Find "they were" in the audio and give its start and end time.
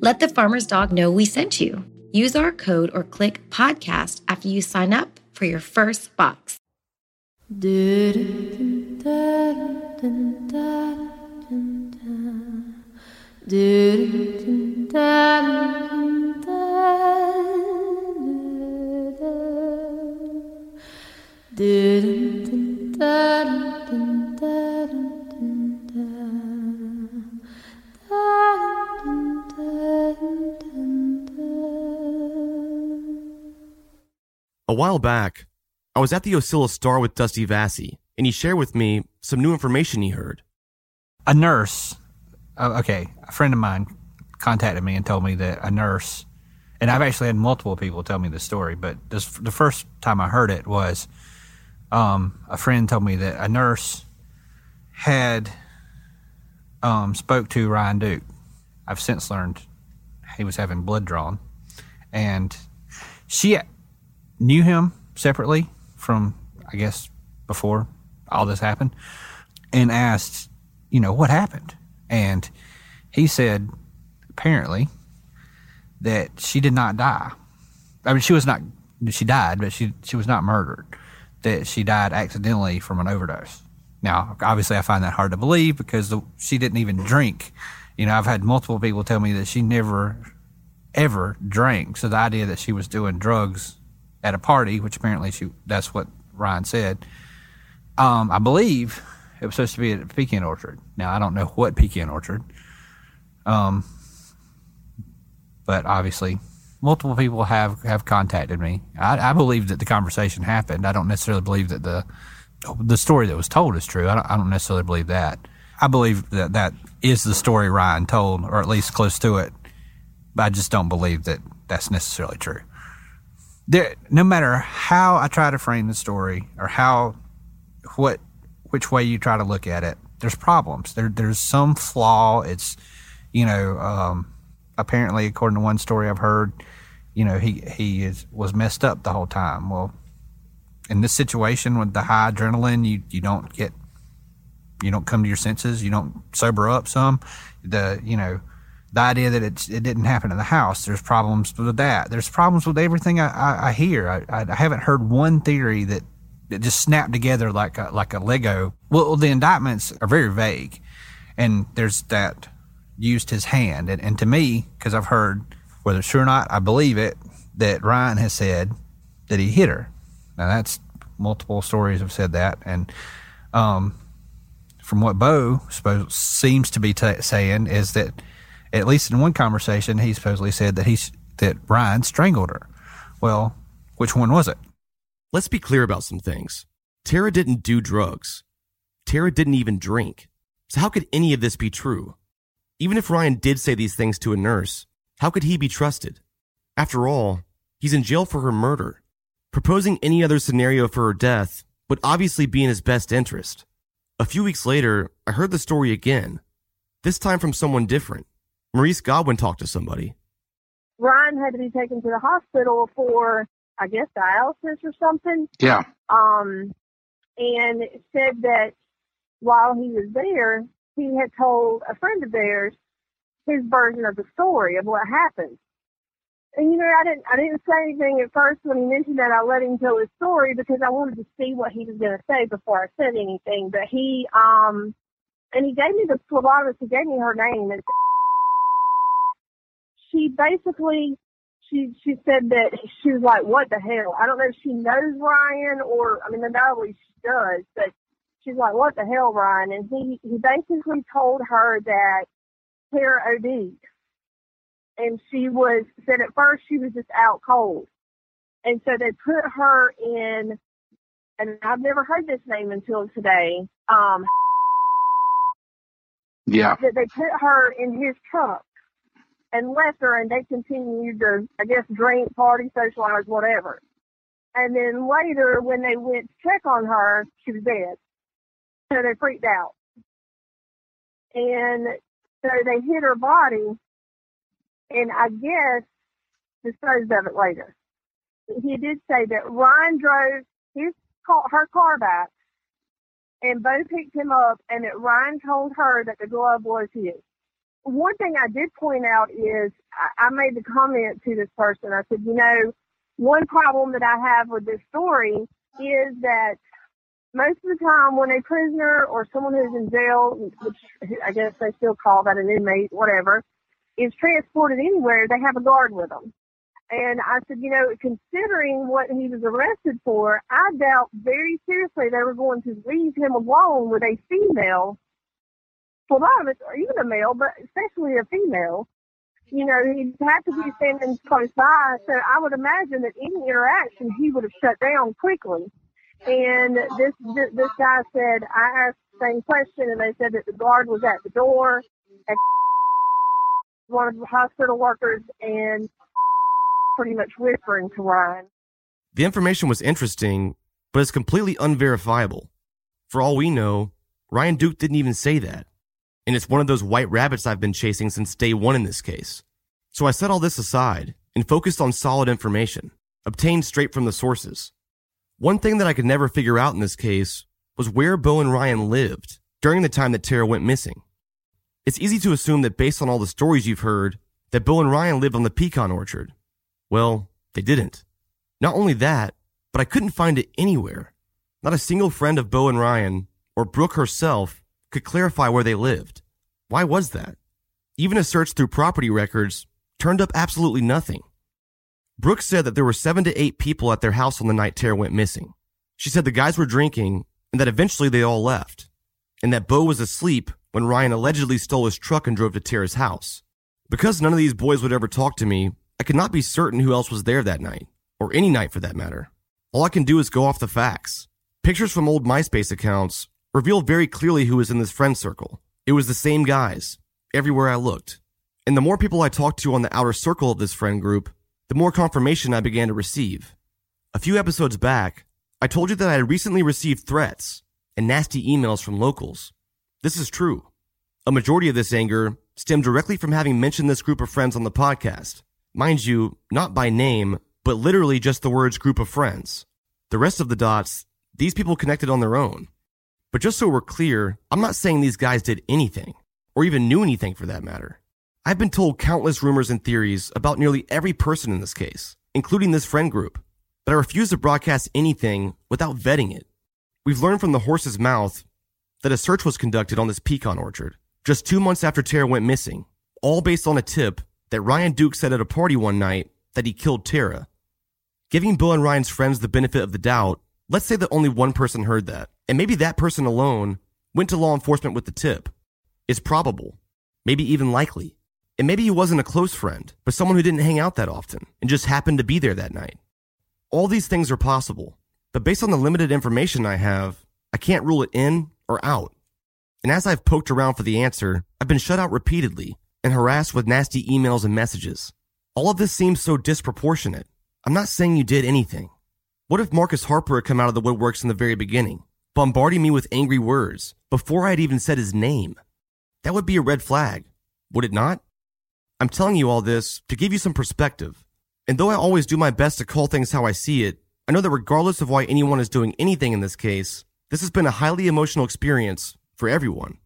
322.10-322.34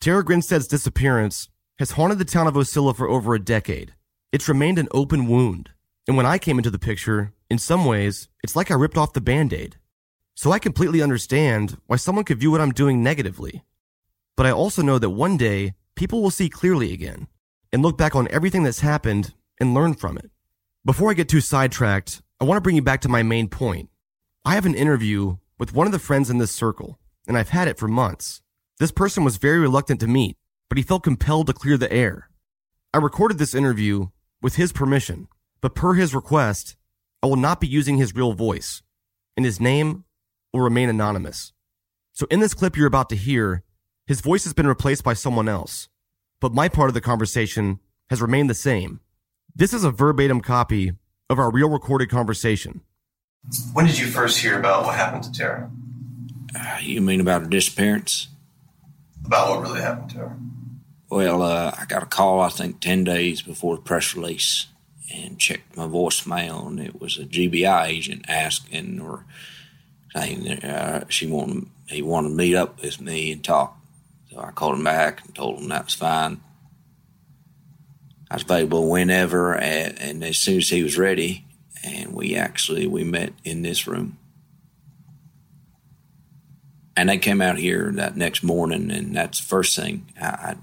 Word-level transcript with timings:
Tara 0.00 0.24
Grinstead's 0.24 0.66
disappearance 0.66 1.48
has 1.78 1.92
haunted 1.92 2.18
the 2.18 2.24
town 2.24 2.46
of 2.46 2.54
Ocilla 2.54 2.94
for 2.96 3.08
over 3.08 3.34
a 3.34 3.38
decade. 3.38 3.94
It's 4.32 4.48
remained 4.48 4.78
an 4.78 4.88
open 4.92 5.28
wound. 5.28 5.70
And 6.06 6.16
when 6.16 6.26
I 6.26 6.38
came 6.38 6.58
into 6.58 6.70
the 6.70 6.78
picture, 6.78 7.32
in 7.50 7.58
some 7.58 7.84
ways, 7.84 8.28
it's 8.42 8.56
like 8.56 8.70
I 8.70 8.74
ripped 8.74 8.96
off 8.96 9.12
the 9.12 9.20
band 9.20 9.52
aid. 9.52 9.76
So 10.34 10.52
I 10.52 10.58
completely 10.58 11.02
understand 11.02 11.78
why 11.86 11.96
someone 11.96 12.24
could 12.24 12.40
view 12.40 12.50
what 12.50 12.60
I'm 12.60 12.72
doing 12.72 13.02
negatively. 13.02 13.64
But 14.36 14.46
I 14.46 14.52
also 14.52 14.82
know 14.82 14.98
that 14.98 15.10
one 15.10 15.36
day, 15.36 15.74
people 15.96 16.22
will 16.22 16.30
see 16.30 16.48
clearly 16.48 16.92
again 16.92 17.26
and 17.72 17.82
look 17.82 17.98
back 17.98 18.14
on 18.14 18.28
everything 18.30 18.62
that's 18.62 18.80
happened 18.80 19.34
and 19.60 19.74
learn 19.74 19.94
from 19.94 20.16
it. 20.16 20.30
Before 20.84 21.10
I 21.10 21.14
get 21.14 21.28
too 21.28 21.40
sidetracked, 21.40 22.22
I 22.40 22.44
want 22.44 22.56
to 22.56 22.60
bring 22.60 22.76
you 22.76 22.82
back 22.82 23.00
to 23.02 23.08
my 23.08 23.22
main 23.22 23.48
point. 23.48 23.90
I 24.44 24.54
have 24.54 24.64
an 24.64 24.74
interview 24.74 25.38
with 25.58 25.74
one 25.74 25.86
of 25.86 25.92
the 25.92 25.98
friends 25.98 26.30
in 26.30 26.38
this 26.38 26.52
circle, 26.52 26.98
and 27.26 27.36
I've 27.36 27.50
had 27.50 27.68
it 27.68 27.78
for 27.78 27.88
months. 27.88 28.40
This 28.78 28.92
person 28.92 29.24
was 29.24 29.36
very 29.36 29.58
reluctant 29.58 30.00
to 30.00 30.06
meet, 30.06 30.36
but 30.68 30.78
he 30.78 30.84
felt 30.84 31.02
compelled 31.02 31.48
to 31.48 31.52
clear 31.52 31.76
the 31.76 31.92
air. 31.92 32.30
I 32.94 32.98
recorded 32.98 33.38
this 33.38 33.54
interview 33.54 34.08
with 34.40 34.56
his 34.56 34.72
permission, 34.72 35.28
but 35.60 35.74
per 35.74 35.94
his 35.94 36.14
request, 36.14 36.76
I 37.22 37.26
will 37.26 37.36
not 37.36 37.60
be 37.60 37.66
using 37.66 37.96
his 37.96 38.14
real 38.14 38.32
voice, 38.32 38.82
and 39.36 39.44
his 39.44 39.60
name 39.60 40.04
will 40.52 40.60
remain 40.60 40.88
anonymous. 40.88 41.52
So 42.12 42.26
in 42.30 42.40
this 42.40 42.54
clip 42.54 42.76
you're 42.76 42.86
about 42.86 43.08
to 43.10 43.16
hear, 43.16 43.64
his 44.06 44.20
voice 44.20 44.44
has 44.44 44.54
been 44.54 44.66
replaced 44.66 45.04
by 45.04 45.14
someone 45.14 45.48
else, 45.48 45.88
but 46.40 46.54
my 46.54 46.68
part 46.68 46.88
of 46.88 46.94
the 46.94 47.00
conversation 47.00 47.80
has 48.10 48.22
remained 48.22 48.48
the 48.48 48.54
same. 48.54 49.00
This 49.54 49.74
is 49.74 49.84
a 49.84 49.90
verbatim 49.90 50.40
copy 50.40 50.92
of 51.28 51.38
our 51.38 51.50
real 51.50 51.68
recorded 51.68 52.08
conversation. 52.08 52.80
When 53.72 53.86
did 53.86 53.98
you 53.98 54.06
first 54.06 54.38
hear 54.38 54.58
about 54.58 54.84
what 54.84 54.94
happened 54.94 55.24
to 55.24 55.32
Tara? 55.32 55.70
Uh, 56.54 56.78
you 56.80 57.00
mean 57.00 57.20
about 57.20 57.42
her 57.42 57.48
disappearance? 57.48 58.28
About 59.24 59.48
what 59.48 59.62
really 59.62 59.80
happened 59.80 60.10
to 60.10 60.18
her? 60.18 60.36
Well, 61.10 61.42
uh, 61.42 61.74
I 61.78 61.86
got 61.86 62.02
a 62.02 62.06
call, 62.06 62.40
I 62.40 62.50
think, 62.50 62.80
10 62.80 63.04
days 63.04 63.40
before 63.40 63.76
the 63.76 63.82
press 63.82 64.14
release 64.14 64.66
and 65.14 65.38
checked 65.38 65.76
my 65.76 65.86
voicemail, 65.86 66.66
and 66.66 66.78
it 66.78 67.00
was 67.00 67.16
a 67.16 67.24
GBI 67.24 67.86
agent 67.86 68.26
asking 68.28 69.00
or 69.00 69.24
saying 70.14 70.48
uh, 70.62 71.06
she 71.08 71.26
wanted, 71.26 71.66
he 71.86 72.02
wanted 72.02 72.28
to 72.28 72.34
meet 72.34 72.54
up 72.54 72.82
with 72.82 73.00
me 73.00 73.32
and 73.32 73.42
talk. 73.42 73.78
So 74.30 74.40
I 74.40 74.50
called 74.50 74.76
him 74.76 74.84
back 74.84 75.24
and 75.24 75.34
told 75.34 75.58
him 75.58 75.68
that 75.68 75.86
was 75.86 75.94
fine. 75.94 76.42
I 78.30 78.34
was 78.34 78.42
available 78.42 78.90
whenever, 78.90 79.54
and, 79.54 79.98
and 79.98 80.24
as 80.24 80.38
soon 80.38 80.58
as 80.58 80.68
he 80.68 80.82
was 80.82 80.98
ready, 80.98 81.46
and 81.84 82.12
we 82.12 82.34
actually 82.34 82.86
we 82.86 83.04
met 83.04 83.32
in 83.44 83.62
this 83.62 83.86
room. 83.86 84.18
And 86.96 87.08
they 87.08 87.18
came 87.18 87.40
out 87.40 87.58
here 87.58 87.92
that 87.94 88.16
next 88.16 88.42
morning, 88.42 88.90
and 88.90 89.14
that's 89.14 89.38
the 89.38 89.46
first 89.46 89.76
thing. 89.76 90.06
I, 90.20 90.26
I, 90.26 90.56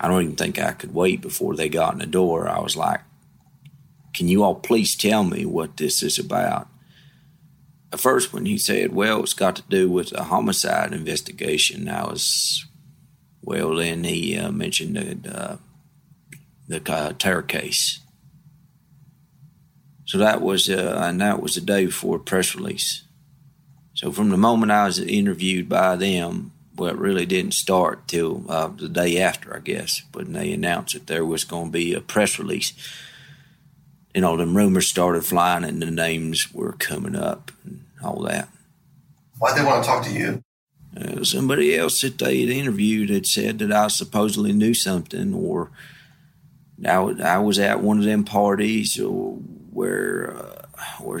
I 0.00 0.08
don't 0.08 0.22
even 0.22 0.36
think 0.36 0.58
I 0.58 0.72
could 0.72 0.92
wait 0.92 1.20
before 1.20 1.54
they 1.54 1.68
got 1.68 1.92
in 1.92 2.00
the 2.00 2.06
door. 2.06 2.48
I 2.48 2.60
was 2.60 2.76
like, 2.76 3.00
"Can 4.12 4.26
you 4.26 4.42
all 4.42 4.56
please 4.56 4.96
tell 4.96 5.22
me 5.22 5.44
what 5.44 5.76
this 5.76 6.02
is 6.02 6.18
about?" 6.18 6.68
At 7.92 8.00
first, 8.00 8.32
when 8.32 8.46
he 8.46 8.58
said, 8.58 8.92
"Well, 8.92 9.22
it's 9.22 9.34
got 9.34 9.56
to 9.56 9.62
do 9.68 9.88
with 9.88 10.12
a 10.12 10.24
homicide 10.24 10.92
investigation," 10.92 11.88
I 11.88 12.04
was, 12.04 12.66
well. 13.40 13.76
Then 13.76 14.02
he 14.02 14.36
uh, 14.36 14.50
mentioned 14.50 14.96
the 14.96 15.58
the 16.66 16.92
uh, 16.92 17.12
Tara 17.12 17.42
case. 17.44 18.00
So 20.08 20.16
that 20.16 20.40
was, 20.40 20.70
uh, 20.70 20.98
and 21.04 21.20
that 21.20 21.42
was 21.42 21.54
the 21.54 21.60
day 21.60 21.84
before 21.84 22.18
press 22.18 22.54
release. 22.54 23.02
So 23.92 24.10
from 24.10 24.30
the 24.30 24.38
moment 24.38 24.72
I 24.72 24.86
was 24.86 24.98
interviewed 24.98 25.68
by 25.68 25.96
them, 25.96 26.52
well, 26.74 26.88
it 26.88 26.96
really 26.96 27.26
didn't 27.26 27.52
start 27.52 28.08
till 28.08 28.50
uh, 28.50 28.68
the 28.68 28.88
day 28.88 29.18
after, 29.20 29.54
I 29.54 29.58
guess, 29.58 30.00
when 30.14 30.32
they 30.32 30.50
announced 30.50 30.94
that 30.94 31.08
there 31.08 31.26
was 31.26 31.44
going 31.44 31.66
to 31.66 31.72
be 31.72 31.92
a 31.92 32.00
press 32.00 32.38
release. 32.38 32.72
You 34.14 34.22
know, 34.22 34.38
the 34.38 34.46
rumors 34.46 34.88
started 34.88 35.26
flying 35.26 35.62
and 35.62 35.82
the 35.82 35.90
names 35.90 36.54
were 36.54 36.72
coming 36.72 37.14
up 37.14 37.52
and 37.62 37.84
all 38.02 38.22
that. 38.22 38.48
Why'd 39.38 39.58
they 39.58 39.64
want 39.64 39.84
to 39.84 39.90
talk 39.90 40.06
to 40.06 40.12
you? 40.12 40.42
Uh, 40.96 41.22
somebody 41.22 41.76
else 41.76 42.00
that 42.00 42.16
they 42.16 42.40
had 42.40 42.48
interviewed 42.48 43.10
had 43.10 43.26
said 43.26 43.58
that 43.58 43.72
I 43.72 43.88
supposedly 43.88 44.54
knew 44.54 44.72
something 44.72 45.34
or 45.34 45.70
I, 46.82 46.94
I 46.94 47.38
was 47.38 47.58
at 47.58 47.82
one 47.82 47.98
of 47.98 48.04
them 48.04 48.24
parties 48.24 48.98
where, 49.78 50.36
uh, 50.36 51.02
where 51.02 51.20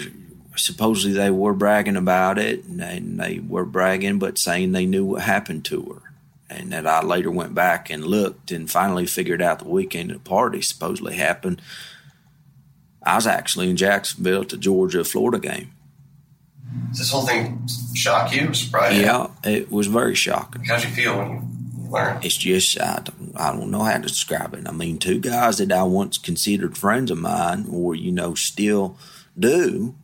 supposedly 0.56 1.16
they 1.16 1.30
were 1.30 1.54
bragging 1.54 1.96
about 1.96 2.38
it 2.38 2.64
and 2.64 2.80
they, 2.80 2.96
and 2.96 3.20
they 3.20 3.38
were 3.38 3.64
bragging 3.64 4.18
but 4.18 4.36
saying 4.36 4.72
they 4.72 4.84
knew 4.84 5.04
what 5.04 5.22
happened 5.22 5.64
to 5.64 5.82
her 5.84 6.08
and 6.50 6.72
that 6.72 6.86
I 6.86 7.02
later 7.02 7.30
went 7.30 7.54
back 7.54 7.88
and 7.90 8.04
looked 8.04 8.50
and 8.50 8.70
finally 8.70 9.06
figured 9.06 9.40
out 9.40 9.60
the 9.60 9.68
weekend 9.68 10.10
the 10.10 10.18
party 10.18 10.62
supposedly 10.62 11.14
happened. 11.14 11.62
I 13.02 13.14
was 13.14 13.26
actually 13.26 13.70
in 13.70 13.76
Jacksonville 13.76 14.42
at 14.42 14.48
the 14.48 14.56
Georgia 14.56 15.04
Florida 15.04 15.38
game. 15.38 15.72
Does 16.90 16.98
this 16.98 17.10
whole 17.10 17.26
thing 17.26 17.66
shock 17.94 18.34
you? 18.34 18.52
Surprise 18.52 18.96
you? 18.96 19.02
Yeah, 19.02 19.28
it 19.44 19.70
was 19.70 19.86
very 19.86 20.14
shocking. 20.14 20.64
How'd 20.64 20.82
you 20.82 20.90
feel 20.90 21.16
when 21.16 21.30
you 21.30 21.57
learned? 21.90 22.24
It's 22.24 22.36
just 22.36 22.80
I 22.80 23.02
I 23.36 23.52
don't 23.52 23.70
know 23.70 23.82
how 23.82 23.96
to 23.96 24.02
describe 24.02 24.54
it. 24.54 24.68
I 24.68 24.72
mean, 24.72 24.98
two 24.98 25.18
guys 25.18 25.58
that 25.58 25.72
I 25.72 25.82
once 25.82 26.18
considered 26.18 26.78
friends 26.78 27.10
of 27.10 27.18
mine, 27.18 27.66
or 27.70 27.94
you 27.94 28.12
know, 28.12 28.34
still 28.34 28.96
do. 29.38 29.94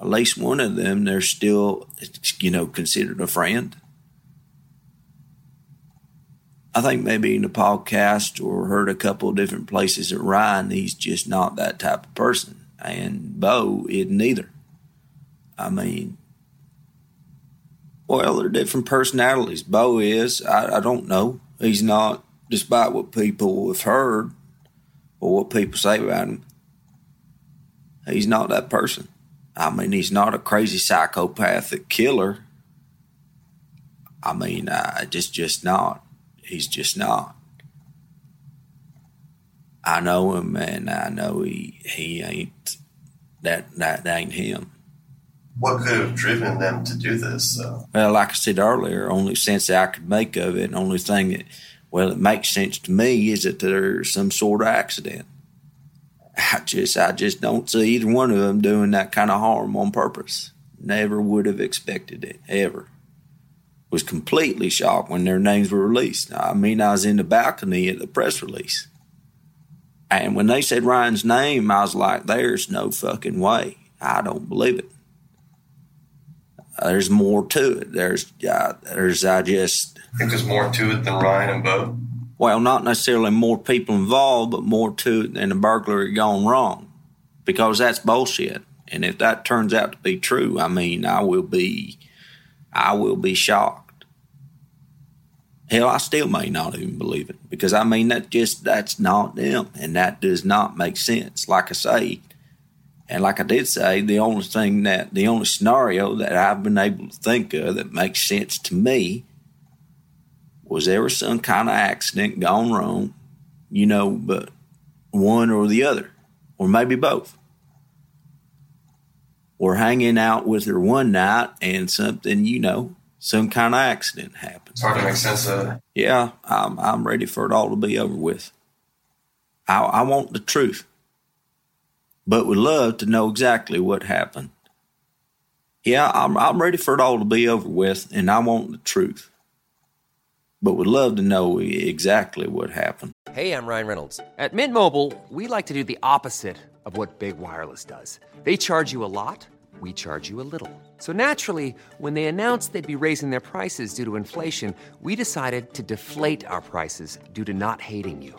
At 0.00 0.08
least 0.08 0.36
one 0.36 0.58
of 0.58 0.74
them, 0.74 1.04
they're 1.04 1.20
still, 1.20 1.88
you 2.40 2.50
know, 2.50 2.66
considered 2.66 3.20
a 3.20 3.26
friend. 3.28 3.76
I 6.74 6.80
think 6.80 7.04
maybe 7.04 7.36
in 7.36 7.42
the 7.42 7.48
podcast 7.48 8.42
or 8.44 8.66
heard 8.66 8.88
a 8.88 8.94
couple 8.94 9.28
of 9.28 9.36
different 9.36 9.68
places 9.68 10.10
that 10.10 10.18
Ryan, 10.18 10.70
he's 10.70 10.94
just 10.94 11.28
not 11.28 11.56
that 11.56 11.78
type 11.78 12.06
of 12.06 12.14
person. 12.14 12.66
And 12.78 13.38
Bo 13.38 13.86
isn't 13.88 14.20
either. 14.20 14.48
I 15.58 15.70
mean, 15.70 16.16
well, 18.12 18.36
they're 18.36 18.50
different 18.50 18.84
personalities. 18.84 19.62
Bo 19.62 19.98
is, 19.98 20.42
I, 20.42 20.76
I 20.76 20.80
don't 20.80 21.08
know. 21.08 21.40
He's 21.58 21.82
not, 21.82 22.22
despite 22.50 22.92
what 22.92 23.10
people 23.10 23.68
have 23.72 23.82
heard 23.82 24.32
or 25.18 25.36
what 25.36 25.50
people 25.50 25.78
say 25.78 25.98
about 25.98 26.28
him, 26.28 26.44
he's 28.06 28.26
not 28.26 28.50
that 28.50 28.68
person. 28.68 29.08
I 29.56 29.70
mean, 29.70 29.92
he's 29.92 30.12
not 30.12 30.34
a 30.34 30.38
crazy 30.38 30.76
psychopathic 30.76 31.88
killer. 31.88 32.40
I 34.22 34.34
mean, 34.34 34.68
uh, 34.68 35.06
just 35.06 35.32
just 35.32 35.64
not. 35.64 36.04
He's 36.36 36.66
just 36.66 36.98
not. 36.98 37.34
I 39.82 40.00
know 40.00 40.36
him, 40.36 40.54
and 40.56 40.88
I 40.88 41.08
know 41.08 41.42
he 41.42 41.80
he 41.84 42.22
ain't 42.22 42.76
that 43.40 43.74
that, 43.76 44.04
that 44.04 44.18
ain't 44.18 44.32
him. 44.32 44.70
What 45.58 45.82
could 45.82 45.98
have 45.98 46.14
driven 46.14 46.58
them 46.58 46.82
to 46.84 46.96
do 46.96 47.16
this? 47.16 47.60
Uh? 47.60 47.84
Well, 47.94 48.12
like 48.12 48.30
I 48.30 48.34
said 48.34 48.58
earlier, 48.58 49.10
only 49.10 49.34
sense 49.34 49.66
that 49.66 49.82
I 49.82 49.92
could 49.92 50.08
make 50.08 50.36
of 50.36 50.56
it, 50.56 50.72
only 50.74 50.98
thing 50.98 51.30
that 51.30 51.44
well, 51.92 52.10
it 52.10 52.18
makes 52.18 52.48
sense 52.48 52.78
to 52.78 52.90
me 52.90 53.30
is 53.30 53.42
that 53.42 53.58
there's 53.58 54.10
some 54.10 54.30
sort 54.30 54.62
of 54.62 54.66
accident. 54.66 55.26
I 56.36 56.60
just 56.64 56.96
I 56.96 57.12
just 57.12 57.42
don't 57.42 57.68
see 57.68 57.94
either 57.94 58.10
one 58.10 58.30
of 58.30 58.38
them 58.38 58.62
doing 58.62 58.92
that 58.92 59.12
kind 59.12 59.30
of 59.30 59.40
harm 59.40 59.76
on 59.76 59.90
purpose. 59.90 60.52
Never 60.80 61.20
would 61.20 61.44
have 61.44 61.60
expected 61.60 62.24
it 62.24 62.40
ever. 62.48 62.88
Was 63.90 64.02
completely 64.02 64.70
shocked 64.70 65.10
when 65.10 65.24
their 65.24 65.38
names 65.38 65.70
were 65.70 65.86
released. 65.86 66.32
I 66.32 66.54
mean, 66.54 66.80
I 66.80 66.92
was 66.92 67.04
in 67.04 67.18
the 67.18 67.24
balcony 67.24 67.88
at 67.88 67.98
the 67.98 68.06
press 68.06 68.40
release, 68.40 68.88
and 70.10 70.34
when 70.34 70.46
they 70.46 70.62
said 70.62 70.84
Ryan's 70.84 71.26
name, 71.26 71.70
I 71.70 71.82
was 71.82 71.94
like, 71.94 72.24
"There's 72.24 72.70
no 72.70 72.90
fucking 72.90 73.38
way. 73.38 73.76
I 74.00 74.22
don't 74.22 74.48
believe 74.48 74.78
it." 74.78 74.90
There's 76.80 77.10
more 77.10 77.46
to 77.48 77.78
it. 77.78 77.92
There's 77.92 78.32
uh, 78.48 78.74
there's 78.82 79.24
I 79.24 79.42
just 79.42 79.98
I 80.14 80.18
think 80.18 80.30
there's 80.30 80.46
more 80.46 80.72
to 80.72 80.90
it 80.92 81.04
than 81.04 81.14
Ryan 81.14 81.50
and 81.50 81.64
Bo 81.64 81.96
well, 82.42 82.58
not 82.58 82.82
necessarily 82.82 83.30
more 83.30 83.56
people 83.56 83.94
involved, 83.94 84.50
but 84.50 84.64
more 84.64 84.92
to 84.92 85.20
it 85.20 85.34
than 85.34 85.52
a 85.52 85.54
burglary 85.54 86.12
gone 86.12 86.44
wrong, 86.44 86.92
because 87.44 87.78
that's 87.78 88.00
bullshit. 88.00 88.62
And 88.88 89.04
if 89.04 89.18
that 89.18 89.44
turns 89.44 89.72
out 89.72 89.92
to 89.92 89.98
be 89.98 90.18
true, 90.18 90.58
I 90.58 90.66
mean, 90.66 91.06
I 91.06 91.22
will 91.22 91.44
be, 91.44 92.00
I 92.72 92.94
will 92.94 93.14
be 93.14 93.34
shocked. 93.34 94.06
Hell, 95.70 95.86
I 95.86 95.98
still 95.98 96.26
may 96.26 96.50
not 96.50 96.74
even 96.74 96.98
believe 96.98 97.30
it 97.30 97.48
because 97.48 97.72
I 97.72 97.84
mean 97.84 98.08
that 98.08 98.28
just 98.30 98.64
that's 98.64 98.98
not 98.98 99.36
them, 99.36 99.68
and 99.78 99.94
that 99.94 100.20
does 100.20 100.44
not 100.44 100.76
make 100.76 100.96
sense. 100.96 101.46
Like 101.46 101.70
I 101.70 101.74
say, 101.74 102.22
and 103.12 103.22
like 103.22 103.40
I 103.40 103.42
did 103.42 103.68
say, 103.68 104.00
the 104.00 104.20
only 104.20 104.42
thing 104.42 104.84
that 104.84 105.12
the 105.12 105.28
only 105.28 105.44
scenario 105.44 106.14
that 106.14 106.34
I've 106.34 106.62
been 106.62 106.78
able 106.78 107.10
to 107.10 107.16
think 107.18 107.52
of 107.52 107.74
that 107.74 107.92
makes 107.92 108.26
sense 108.26 108.58
to 108.60 108.74
me 108.74 109.26
was 110.64 110.86
there 110.86 111.02
was 111.02 111.18
some 111.18 111.38
kind 111.38 111.68
of 111.68 111.74
accident 111.74 112.40
gone 112.40 112.72
wrong, 112.72 113.12
you 113.70 113.84
know, 113.84 114.12
but 114.12 114.48
one 115.10 115.50
or 115.50 115.66
the 115.66 115.82
other, 115.84 116.10
or 116.56 116.66
maybe 116.66 116.94
both. 116.94 117.36
Or 119.58 119.74
hanging 119.74 120.16
out 120.16 120.46
with 120.46 120.64
her 120.64 120.80
one 120.80 121.12
night 121.12 121.50
and 121.60 121.90
something, 121.90 122.46
you 122.46 122.60
know, 122.60 122.96
some 123.18 123.50
kind 123.50 123.74
of 123.74 123.78
accident 123.80 124.36
happened. 124.36 124.70
It's 124.70 124.80
hard 124.80 124.98
to 124.98 125.04
make 125.04 125.16
sense 125.16 125.46
of 125.46 125.68
it. 125.68 125.80
Yeah, 125.94 126.30
I'm, 126.44 126.80
I'm 126.80 127.06
ready 127.06 127.26
for 127.26 127.44
it 127.44 127.52
all 127.52 127.68
to 127.68 127.76
be 127.76 127.98
over 127.98 128.14
with. 128.14 128.52
I, 129.68 129.82
I 129.82 130.02
want 130.02 130.32
the 130.32 130.40
truth, 130.40 130.86
but 132.26 132.46
would 132.46 132.58
love 132.58 132.98
to 132.98 133.06
know 133.06 133.28
exactly 133.28 133.80
what 133.80 134.04
happened. 134.04 134.50
Yeah, 135.84 136.10
I'm, 136.14 136.36
I'm 136.36 136.62
ready 136.62 136.76
for 136.76 136.94
it 136.94 137.00
all 137.00 137.18
to 137.18 137.24
be 137.24 137.48
over 137.48 137.68
with, 137.68 138.08
and 138.12 138.30
I 138.30 138.38
want 138.38 138.70
the 138.70 138.78
truth 138.78 139.32
but 140.62 140.74
would 140.74 140.86
love 140.86 141.16
to 141.16 141.22
know 141.22 141.58
exactly 141.58 142.46
what 142.46 142.70
happened. 142.70 143.12
Hey, 143.32 143.52
I'm 143.52 143.66
Ryan 143.66 143.86
Reynolds. 143.86 144.20
At 144.38 144.54
Mint 144.54 144.72
Mobile, 144.72 145.12
we 145.28 145.48
like 145.48 145.66
to 145.66 145.74
do 145.74 145.82
the 145.84 145.98
opposite 146.02 146.56
of 146.84 146.96
what 146.96 147.18
Big 147.18 147.36
Wireless 147.38 147.84
does. 147.84 148.20
They 148.44 148.56
charge 148.56 148.92
you 148.92 149.04
a 149.04 149.06
lot, 149.06 149.46
we 149.80 149.92
charge 149.92 150.30
you 150.30 150.40
a 150.40 150.46
little. 150.46 150.70
So 150.98 151.12
naturally, 151.12 151.74
when 151.98 152.14
they 152.14 152.26
announced 152.26 152.72
they'd 152.72 152.86
be 152.86 152.96
raising 152.96 153.30
their 153.30 153.40
prices 153.40 153.94
due 153.94 154.04
to 154.04 154.16
inflation, 154.16 154.74
we 155.00 155.16
decided 155.16 155.74
to 155.74 155.82
deflate 155.82 156.44
our 156.46 156.60
prices 156.60 157.18
due 157.32 157.44
to 157.44 157.52
not 157.52 157.80
hating 157.80 158.22
you. 158.22 158.38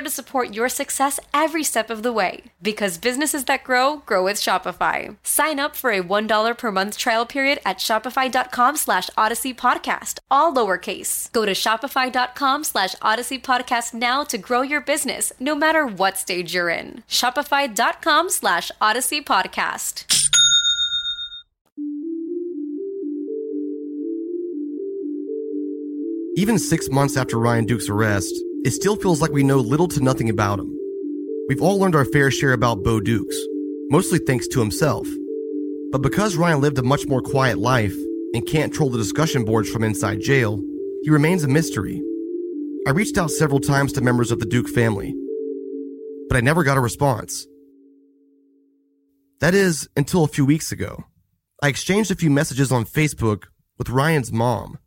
to 0.00 0.10
support 0.10 0.54
your 0.54 0.68
success 0.68 1.18
every 1.32 1.64
step 1.64 1.90
of 1.90 2.02
the 2.02 2.12
way. 2.12 2.44
Because 2.62 2.98
businesses 2.98 3.44
that 3.44 3.64
grow, 3.64 3.98
grow 4.06 4.24
with 4.24 4.36
Shopify. 4.36 5.16
Sign 5.22 5.58
up 5.58 5.76
for 5.76 5.90
a 5.90 6.02
$1 6.02 6.58
per 6.58 6.70
month 6.70 6.96
trial 6.98 7.26
period 7.26 7.58
at 7.64 7.78
shopify.com 7.78 8.76
slash 8.76 9.10
odyssey 9.16 9.54
podcast, 9.54 10.18
all 10.30 10.52
lowercase. 10.54 11.30
Go 11.32 11.44
to 11.46 11.52
shopify.com 11.52 12.64
slash 12.64 12.94
odyssey 13.02 13.38
podcast 13.38 13.94
now 13.94 14.24
to 14.24 14.38
grow 14.38 14.62
your 14.62 14.80
business, 14.80 15.32
no 15.38 15.54
matter 15.54 15.86
what 15.86 16.16
stage 16.16 16.54
you're 16.54 16.68
in. 16.70 17.02
Shopify.com 17.08 18.30
slash 18.30 18.70
odyssey 18.80 19.20
podcast. 19.20 20.04
Even 26.36 26.58
six 26.58 26.88
months 26.88 27.16
after 27.16 27.38
Ryan 27.38 27.66
Duke's 27.66 27.88
arrest, 27.90 28.32
it 28.64 28.72
still 28.72 28.96
feels 28.96 29.22
like 29.22 29.32
we 29.32 29.42
know 29.42 29.58
little 29.58 29.88
to 29.88 30.02
nothing 30.02 30.28
about 30.28 30.58
him. 30.58 30.76
We've 31.48 31.62
all 31.62 31.78
learned 31.78 31.96
our 31.96 32.04
fair 32.04 32.30
share 32.30 32.52
about 32.52 32.82
Bo 32.82 33.00
Dukes, 33.00 33.36
mostly 33.90 34.18
thanks 34.18 34.46
to 34.48 34.60
himself. 34.60 35.08
But 35.90 36.02
because 36.02 36.36
Ryan 36.36 36.60
lived 36.60 36.78
a 36.78 36.82
much 36.82 37.06
more 37.06 37.22
quiet 37.22 37.58
life 37.58 37.96
and 38.34 38.46
can't 38.46 38.72
troll 38.72 38.90
the 38.90 38.98
discussion 38.98 39.44
boards 39.44 39.70
from 39.70 39.82
inside 39.82 40.20
jail, 40.20 40.62
he 41.02 41.10
remains 41.10 41.42
a 41.42 41.48
mystery. 41.48 42.02
I 42.86 42.90
reached 42.90 43.18
out 43.18 43.30
several 43.30 43.60
times 43.60 43.92
to 43.94 44.00
members 44.00 44.30
of 44.30 44.38
the 44.38 44.46
Duke 44.46 44.68
family, 44.68 45.14
but 46.28 46.36
I 46.36 46.40
never 46.40 46.62
got 46.62 46.76
a 46.76 46.80
response. 46.80 47.46
That 49.40 49.54
is, 49.54 49.88
until 49.96 50.24
a 50.24 50.28
few 50.28 50.44
weeks 50.44 50.70
ago. 50.70 51.04
I 51.62 51.68
exchanged 51.68 52.10
a 52.10 52.14
few 52.14 52.30
messages 52.30 52.70
on 52.70 52.84
Facebook 52.84 53.44
with 53.78 53.88
Ryan's 53.88 54.32
mom, 54.32 54.78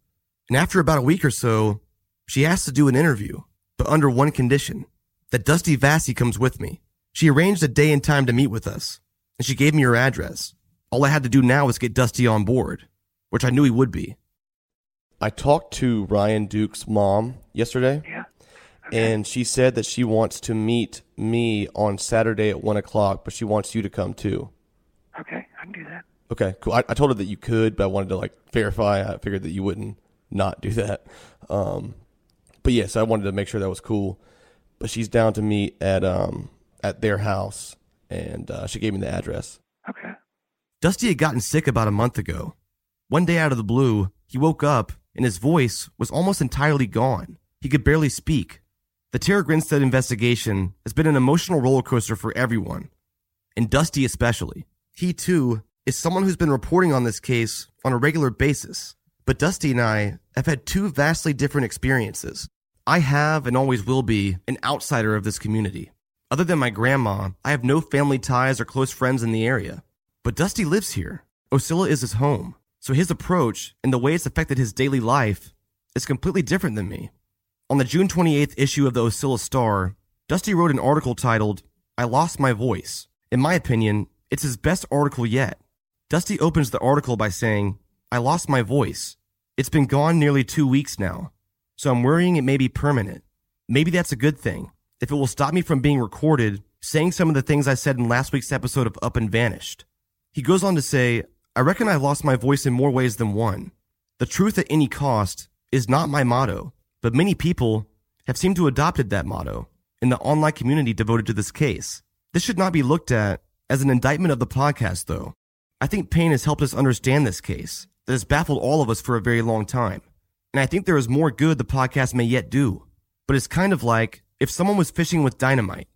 and 0.48 0.58
after 0.58 0.80
about 0.80 1.00
a 1.00 1.04
week 1.04 1.26
or 1.26 1.32
so, 1.32 1.82
she 2.28 2.46
asked 2.46 2.66
to 2.66 2.72
do 2.72 2.88
an 2.88 2.96
interview, 2.96 3.42
but 3.78 3.88
under 3.88 4.10
one 4.10 4.32
condition 4.32 4.86
that 5.32 5.46
Dusty 5.46 5.76
Vassy 5.76 6.14
comes 6.14 6.38
with 6.38 6.60
me. 6.60 6.82
She 7.12 7.30
arranged 7.30 7.64
a 7.64 7.68
day 7.68 7.92
and 7.92 8.04
time 8.04 8.26
to 8.26 8.34
meet 8.34 8.48
with 8.48 8.68
us, 8.68 9.00
and 9.38 9.46
she 9.46 9.56
gave 9.56 9.74
me 9.74 9.84
her 9.84 9.96
address. 9.96 10.56
All 10.92 11.06
I 11.06 11.10
had 11.10 11.24
to 11.24 11.30
do 11.30 11.42
now 11.42 11.66
was 11.66 11.80
get 11.80 11.94
Dusty 11.94 12.28
on 12.28 12.46
board, 12.46 12.88
which 13.30 13.44
I 13.44 13.50
knew 13.50 13.64
he 13.64 13.72
would 13.72 13.92
be. 13.92 14.16
I 15.20 15.30
talked 15.30 15.74
to 15.76 16.06
Ryan 16.06 16.48
Duke's 16.48 16.88
mom 16.88 17.36
yesterday. 17.54 18.04
Yeah. 18.08 18.24
And 18.92 19.26
she 19.26 19.44
said 19.44 19.76
that 19.76 19.86
she 19.86 20.04
wants 20.04 20.40
to 20.42 20.54
meet 20.54 21.02
me 21.16 21.68
on 21.74 21.98
Saturday 21.98 22.50
at 22.50 22.64
one 22.64 22.78
o'clock, 22.78 23.24
but 23.24 23.34
she 23.34 23.46
wants 23.46 23.74
you 23.74 23.82
to 23.82 23.90
come 23.90 24.14
too. 24.14 24.50
Okay, 25.20 25.48
I 25.60 25.64
can 25.64 25.72
do 25.72 25.84
that. 25.86 26.04
Okay, 26.32 26.56
cool. 26.60 26.74
I, 26.74 26.84
I 26.90 26.94
told 26.94 27.10
her 27.10 27.16
that 27.16 27.26
you 27.26 27.38
could, 27.38 27.76
but 27.76 27.86
I 27.86 27.88
wanted 27.88 28.10
to 28.10 28.18
like 28.18 28.34
verify. 28.52 29.02
I 29.02 29.18
figured 29.18 29.44
that 29.44 29.52
you 29.52 29.64
wouldn't 29.64 29.98
not 30.30 30.62
do 30.62 30.72
that. 30.72 31.06
Um, 31.50 31.96
but 32.64 32.74
yes, 32.74 32.96
I 32.96 33.04
wanted 33.04 33.24
to 33.24 33.32
make 33.32 33.48
sure 33.48 33.60
that 33.60 33.70
was 33.70 33.80
cool. 33.80 34.20
But 34.80 34.90
she's 34.90 35.08
down 35.08 35.34
to 35.34 35.42
meet 35.42 35.82
at 35.82 36.04
um 36.04 36.50
at 36.84 37.02
their 37.02 37.20
house, 37.20 37.76
and 38.10 38.50
uh, 38.50 38.68
she 38.68 38.80
gave 38.80 38.94
me 38.94 39.00
the 39.00 39.10
address. 39.10 39.60
Okay. 39.90 40.14
Dusty 40.82 41.08
had 41.08 41.18
gotten 41.18 41.40
sick 41.40 41.68
about 41.68 41.88
a 41.88 41.92
month 41.92 42.18
ago. 42.18 42.56
One 43.08 43.26
day 43.26 43.38
out 43.38 43.52
of 43.52 43.58
the 43.58 43.64
blue, 43.64 44.12
he 44.26 44.38
woke 44.38 44.64
up 44.64 44.92
and 45.16 45.24
his 45.24 45.38
voice 45.38 45.90
was 45.98 46.12
almost 46.12 46.42
entirely 46.42 46.88
gone. 46.88 47.38
He 47.62 47.70
could 47.70 47.84
barely 47.84 48.10
speak. 48.10 48.62
The 49.12 49.20
Tara 49.20 49.44
Grinstead 49.44 49.82
investigation 49.82 50.74
has 50.86 50.94
been 50.94 51.08
an 51.08 51.16
emotional 51.16 51.62
roller 51.62 51.84
coaster 51.84 52.16
for 52.16 52.36
everyone, 52.36 52.90
and 53.56 53.70
Dusty 53.70 54.06
especially. 54.06 54.66
He 54.92 55.14
too 55.14 55.62
is 55.86 55.98
someone 55.98 56.24
who's 56.24 56.36
been 56.36 56.52
reporting 56.52 56.94
on 56.94 57.04
this 57.04 57.20
case 57.20 57.68
on 57.86 57.94
a 57.94 57.98
regular 57.98 58.32
basis. 58.32 58.96
But 59.26 59.40
Dusty 59.40 59.72
and 59.72 59.82
I 59.82 60.18
have 60.36 60.48
had 60.48 60.66
two 60.66 60.90
vastly 60.90 61.34
different 61.34 61.66
experiences. 61.66 62.50
I 62.86 63.00
have 63.00 63.48
and 63.48 63.56
always 63.56 63.86
will 63.86 64.02
be 64.02 64.38
an 64.46 64.58
outsider 64.62 65.16
of 65.16 65.24
this 65.24 65.40
community. 65.40 65.92
Other 66.30 66.44
than 66.44 66.60
my 66.60 66.70
grandma, 66.70 67.30
I 67.46 67.52
have 67.52 67.64
no 67.64 67.80
family 67.80 68.20
ties 68.20 68.60
or 68.60 68.66
close 68.66 68.92
friends 68.92 69.24
in 69.24 69.32
the 69.32 69.48
area. 69.48 69.84
But 70.22 70.36
Dusty 70.36 70.66
lives 70.66 70.92
here. 70.92 71.24
Ocilla 71.50 71.88
is 71.88 72.02
his 72.02 72.14
home. 72.14 72.56
So 72.82 72.94
his 72.94 73.10
approach 73.10 73.74
and 73.86 73.94
the 73.94 73.98
way 73.98 74.16
it's 74.16 74.26
affected 74.26 74.58
his 74.58 74.74
daily 74.74 75.00
life 75.00 75.54
is 75.96 76.06
completely 76.06 76.42
different 76.42 76.76
than 76.76 76.90
me. 76.90 77.12
On 77.70 77.78
the 77.78 77.86
June 77.86 78.10
28th 78.10 78.54
issue 78.58 78.86
of 78.86 78.94
the 78.94 79.04
Ocilla 79.04 79.40
Star, 79.40 79.96
Dusty 80.28 80.54
wrote 80.54 80.72
an 80.72 80.80
article 80.80 81.16
titled, 81.16 81.64
I 81.98 82.04
Lost 82.04 82.38
My 82.38 82.52
Voice. 82.52 83.08
In 83.32 83.40
my 83.40 83.54
opinion, 83.54 84.08
it's 84.30 84.44
his 84.44 84.58
best 84.58 84.86
article 84.92 85.26
yet. 85.26 85.58
Dusty 86.10 86.38
opens 86.42 86.72
the 86.72 86.80
article 86.80 87.16
by 87.16 87.30
saying, 87.30 87.80
I 88.12 88.18
lost 88.18 88.50
my 88.50 88.62
voice. 88.62 89.16
It's 89.56 89.70
been 89.70 89.86
gone 89.86 90.20
nearly 90.20 90.44
two 90.44 90.68
weeks 90.68 91.00
now, 91.00 91.32
so 91.76 91.92
I'm 91.92 92.04
worrying 92.04 92.36
it 92.36 92.44
may 92.44 92.58
be 92.58 92.70
permanent. 92.70 93.24
Maybe 93.68 93.92
that's 93.92 94.12
a 94.12 94.18
good 94.18 94.38
thing, 94.38 94.72
if 95.02 95.12
it 95.12 95.16
will 95.16 95.28
stop 95.28 95.54
me 95.54 95.62
from 95.62 95.80
being 95.80 96.00
recorded 96.00 96.64
saying 96.82 97.14
some 97.14 97.30
of 97.30 97.36
the 97.36 97.42
things 97.42 97.68
I 97.68 97.76
said 97.76 97.98
in 97.98 98.10
last 98.10 98.34
week's 98.34 98.52
episode 98.52 98.88
of 98.88 98.98
Up 99.02 99.16
and 99.16 99.32
Vanished. 99.32 99.86
He 100.34 100.42
goes 100.42 100.64
on 100.64 100.76
to 100.76 100.82
say, 100.82 101.24
I 101.56 101.62
reckon 101.62 101.88
I 101.88 101.96
lost 101.96 102.26
my 102.26 102.36
voice 102.36 102.66
in 102.66 102.74
more 102.74 102.92
ways 102.92 103.16
than 103.16 103.34
one. 103.34 103.72
The 104.20 104.26
truth 104.26 104.58
at 104.58 104.68
any 104.70 104.88
cost 104.88 105.48
is 105.72 105.88
not 105.88 106.10
my 106.10 106.24
motto, 106.24 106.74
but 107.02 107.14
many 107.14 107.36
people 107.36 107.88
have 108.28 108.38
seemed 108.38 108.58
to 108.58 108.68
adopted 108.68 109.10
that 109.10 109.26
motto 109.26 109.70
in 110.02 110.10
the 110.10 110.18
online 110.18 110.52
community 110.52 110.94
devoted 110.94 111.26
to 111.28 111.34
this 111.34 111.52
case. 111.52 112.04
This 112.34 112.44
should 112.44 112.58
not 112.58 112.74
be 112.74 112.84
looked 112.84 113.12
at 113.12 113.42
as 113.70 113.82
an 113.82 113.90
indictment 113.90 114.32
of 114.32 114.40
the 114.40 114.48
podcast, 114.48 115.06
though. 115.06 115.34
I 115.80 115.88
think 115.88 116.10
Payne 116.10 116.32
has 116.32 116.46
helped 116.46 116.62
us 116.62 116.74
understand 116.74 117.26
this 117.26 117.40
case 117.40 117.88
that 118.06 118.14
has 118.14 118.26
baffled 118.26 118.60
all 118.60 118.82
of 118.82 118.90
us 118.90 119.02
for 119.02 119.16
a 119.16 119.22
very 119.22 119.42
long 119.42 119.66
time. 119.66 120.02
And 120.54 120.62
I 120.62 120.66
think 120.68 120.86
there 120.86 120.98
is 120.98 121.10
more 121.10 121.32
good 121.32 121.58
the 121.58 121.64
podcast 121.64 122.14
may 122.14 122.24
yet 122.24 122.50
do. 122.50 122.86
But 123.28 123.36
it's 123.36 123.48
kind 123.48 123.74
of 123.74 123.84
like 123.84 124.24
if 124.40 124.52
someone 124.52 124.78
was 124.78 124.92
fishing 124.92 125.24
with 125.24 125.38
dynamite. 125.38 125.88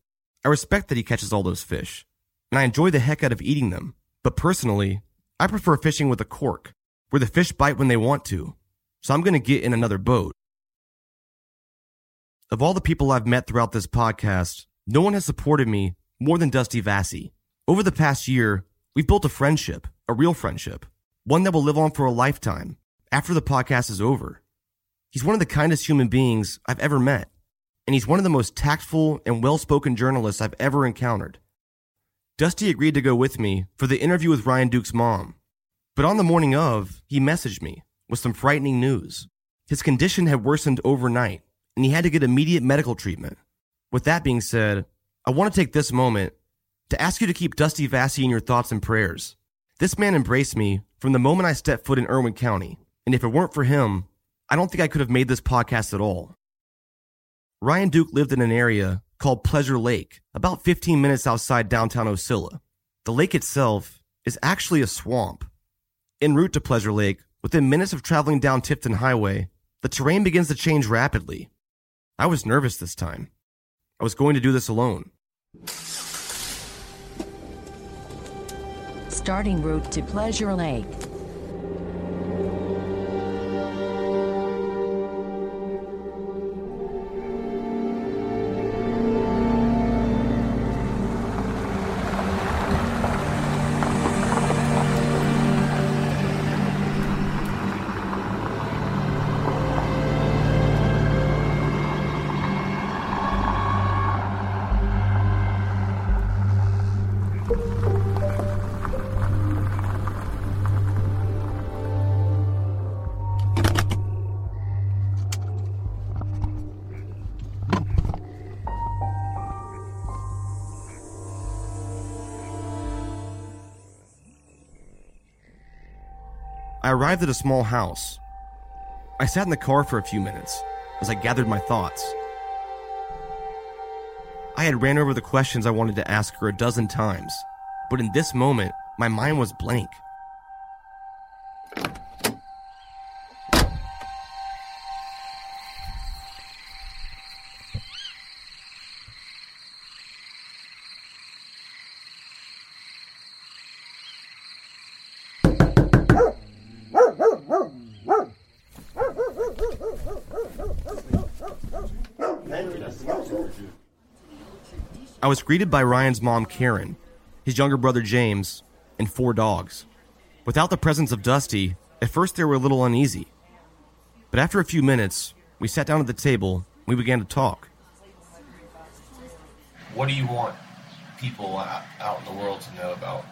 I 0.43 0.50
respect 0.50 0.88
that 0.88 0.98
he 0.98 1.04
catches 1.04 1.34
all 1.34 1.43
those 1.43 1.62
fish, 1.62 2.06
and 2.52 2.58
I 2.58 2.63
enjoy 2.63 2.89
the 2.89 3.00
heck 3.00 3.24
out 3.24 3.32
of 3.34 3.41
eating 3.41 3.70
them. 3.70 3.96
But 4.24 4.38
personally, 4.38 5.02
I 5.39 5.48
prefer 5.48 5.78
fishing 5.78 6.10
with 6.10 6.22
a 6.22 6.26
cork, 6.26 6.74
where 7.10 7.20
the 7.20 7.26
fish 7.26 7.52
bite 7.52 7.78
when 7.78 7.89
they 7.89 7.98
want 7.98 8.24
to. 8.26 8.56
So 9.02 9.13
I'm 9.13 9.22
going 9.22 9.34
to 9.34 9.39
get 9.39 9.63
in 9.63 9.74
another 9.74 9.98
boat. 9.98 10.32
Of 12.50 12.62
all 12.62 12.74
the 12.74 12.82
people 12.82 13.12
I've 13.12 13.28
met 13.28 13.46
throughout 13.46 13.74
this 13.74 13.88
podcast, 13.88 14.65
no 14.88 15.02
one 15.02 15.13
has 15.13 15.26
supported 15.26 15.67
me 15.67 15.96
more 16.20 16.38
than 16.38 16.50
Dusty 16.50 16.80
Vassy. 16.80 17.34
Over 17.67 17.84
the 17.84 17.91
past 17.91 18.28
year, 18.28 18.65
we've 18.96 19.06
built 19.06 19.26
a 19.26 19.30
friendship, 19.30 19.88
a 20.08 20.13
real 20.13 20.34
friendship, 20.34 20.86
one 21.26 21.43
that 21.43 21.52
will 21.52 21.63
live 21.63 21.78
on 21.78 21.91
for 21.91 22.06
a 22.06 22.12
lifetime 22.12 22.78
after 23.12 23.34
the 23.34 23.41
podcast 23.41 23.89
is 23.89 24.02
over. 24.02 24.41
He's 25.10 25.24
one 25.24 25.34
of 25.34 25.39
the 25.39 25.46
kindest 25.46 25.88
human 25.88 26.08
beings 26.08 26.60
I've 26.65 26.80
ever 26.80 27.00
met. 27.00 27.30
and 27.88 27.93
he's 27.93 28.06
one 28.06 28.20
of 28.20 28.24
the 28.24 28.30
most 28.30 28.56
tactful 28.56 29.22
and 29.26 29.41
well 29.41 29.58
spoken 29.58 29.96
journalists 29.96 30.41
I've 30.41 30.54
ever 30.60 30.86
encountered. 30.86 31.39
Dusty 32.38 32.70
agreed 32.70 32.93
to 32.96 33.02
go 33.02 33.15
with 33.15 33.39
me 33.39 33.65
for 33.78 33.88
the 33.88 34.02
interview 34.02 34.30
with 34.30 34.46
Ryan 34.46 34.67
Duke's 34.67 34.93
mom, 34.93 35.36
but 35.96 36.06
on 36.06 36.17
the 36.17 36.24
morning 36.24 36.54
of, 36.54 37.02
he 37.08 37.20
messaged 37.20 37.62
me 37.62 37.84
with 38.10 38.20
some 38.20 38.34
frightening 38.34 38.80
news. 38.80 39.28
His 39.67 39.82
condition 39.82 40.28
had 40.28 40.43
worsened 40.43 40.82
overnight, 40.84 41.41
and 41.76 41.86
he 41.86 41.91
had 41.91 42.04
to 42.04 42.10
get 42.10 42.24
immediate 42.24 42.62
medical 42.62 42.93
treatment. 42.93 43.38
With 43.91 44.04
that 44.04 44.24
being 44.24 44.41
said, 44.41 44.86
I 45.26 45.32
want 45.32 45.54
to 45.54 45.60
take 45.60 45.74
this 45.74 45.91
moment 45.91 46.34
to 46.89 47.02
ask 47.02 47.22
you 47.22 47.28
to 47.28 47.34
keep 47.34 47.56
Dusty 47.56 47.88
Vassy 47.88 48.24
in 48.24 48.30
your 48.30 48.39
thoughts 48.39 48.72
and 48.72 48.82
prayers. 48.82 49.36
This 49.80 49.98
man 49.98 50.13
embraced 50.13 50.56
me 50.58 50.82
from 51.00 51.13
the 51.13 51.20
moment 51.20 51.48
I 51.48 51.54
stepped 51.54 51.86
foot 51.86 52.00
in 52.00 52.08
Irwin 52.08 52.34
County, 52.34 52.78
and 53.06 53.15
if 53.15 53.24
it 53.24 53.28
weren't 53.30 53.54
for 53.54 53.63
him, 53.63 54.06
I 54.50 54.56
don't 54.56 54.72
think 54.72 54.82
I 54.82 54.88
could 54.88 55.02
have 55.02 55.10
made 55.10 55.28
this 55.28 55.42
podcast 55.42 55.94
at 55.94 56.00
all. 56.00 56.36
Ryan 57.62 57.90
Duke 57.90 58.10
lived 58.14 58.32
in 58.32 58.40
an 58.42 58.52
area 58.52 59.02
called 59.20 59.44
Pleasure 59.44 59.78
Lake, 59.78 60.22
about 60.34 60.64
15 60.64 61.02
minutes 61.02 61.28
outside 61.28 61.68
downtown 61.68 62.06
Ocilla. 62.08 62.60
The 63.04 63.12
lake 63.12 63.36
itself 63.36 64.02
is 64.26 64.40
actually 64.42 64.82
a 64.82 64.88
swamp. 64.88 65.44
En 66.22 66.36
route 66.36 66.54
to 66.54 66.62
Pleasure 66.62 66.94
Lake, 66.94 67.22
within 67.44 67.70
minutes 67.70 67.92
of 67.94 68.04
traveling 68.04 68.40
down 68.40 68.62
Tifton 68.62 68.96
Highway, 68.96 69.50
the 69.82 69.90
terrain 69.90 70.24
begins 70.24 70.48
to 70.48 70.56
change 70.56 70.86
rapidly. 70.88 71.50
I 72.18 72.28
was 72.28 72.46
nervous 72.46 72.78
this 72.78 72.96
time. 72.96 73.30
I 74.00 74.04
was 74.04 74.16
going 74.16 74.36
to 74.36 74.40
do 74.40 74.52
this 74.52 74.70
alone. 74.70 75.12
Starting 79.10 79.62
route 79.62 79.92
to 79.92 80.02
Pleasure 80.04 80.54
Lake. 80.54 81.07
I 126.88 126.91
arrived 126.91 127.21
at 127.21 127.28
a 127.28 127.34
small 127.34 127.63
house. 127.63 128.17
I 129.19 129.26
sat 129.26 129.43
in 129.43 129.50
the 129.50 129.58
car 129.58 129.84
for 129.84 129.97
a 129.97 130.04
few 130.04 130.21
minutes 130.21 130.63
as 131.02 131.10
I 131.10 131.15
gathered 131.15 131.45
my 131.45 131.60
thoughts. 131.60 132.02
I 134.56 134.63
had 134.63 134.82
ran 134.82 134.97
over 134.97 135.13
the 135.13 135.19
questions 135.19 135.65
I 135.65 135.71
wanted 135.71 135.97
to 135.97 136.10
ask 136.10 136.34
her 136.36 136.47
a 136.47 136.56
dozen 136.56 136.88
times, 136.88 137.34
but 137.89 138.00
in 138.00 138.13
this 138.13 138.34
moment, 138.34 138.71
my 138.97 139.10
mind 139.10 139.38
was 139.38 139.52
blank. 139.52 139.89
I 165.28 165.30
was 165.30 165.44
greeted 165.44 165.70
by 165.70 165.84
Ryan's 165.84 166.22
mom, 166.22 166.46
Karen, 166.46 166.96
his 167.44 167.58
younger 167.58 167.76
brother, 167.76 168.02
James, 168.02 168.63
and 168.98 169.12
four 169.12 169.34
dogs. 169.34 169.86
Without 170.46 170.70
the 170.70 170.78
presence 170.78 171.12
of 171.12 171.22
Dusty, 171.22 171.76
at 172.02 172.10
first 172.10 172.38
they 172.38 172.46
were 172.46 172.54
a 172.54 172.58
little 172.58 172.86
uneasy. 172.86 173.28
But 174.32 174.40
after 174.40 174.62
a 174.62 174.63
few 174.63 174.82
minutes, 174.82 175.34
we 175.60 175.68
sat 175.68 175.86
down 175.86 176.00
at 176.00 176.08
the 176.08 176.13
table 176.13 176.66
and 176.78 176.88
we 176.88 176.96
began 176.96 177.20
to 177.20 177.26
talk. 177.26 177.68
What 179.94 180.08
do 180.08 180.16
you 180.16 180.26
want 180.28 180.56
people 181.20 181.58
out, 181.58 181.84
out 182.00 182.20
in 182.20 182.26
the 182.34 182.42
world 182.42 182.62
to 182.62 182.76
know 182.76 182.94
about 182.94 183.26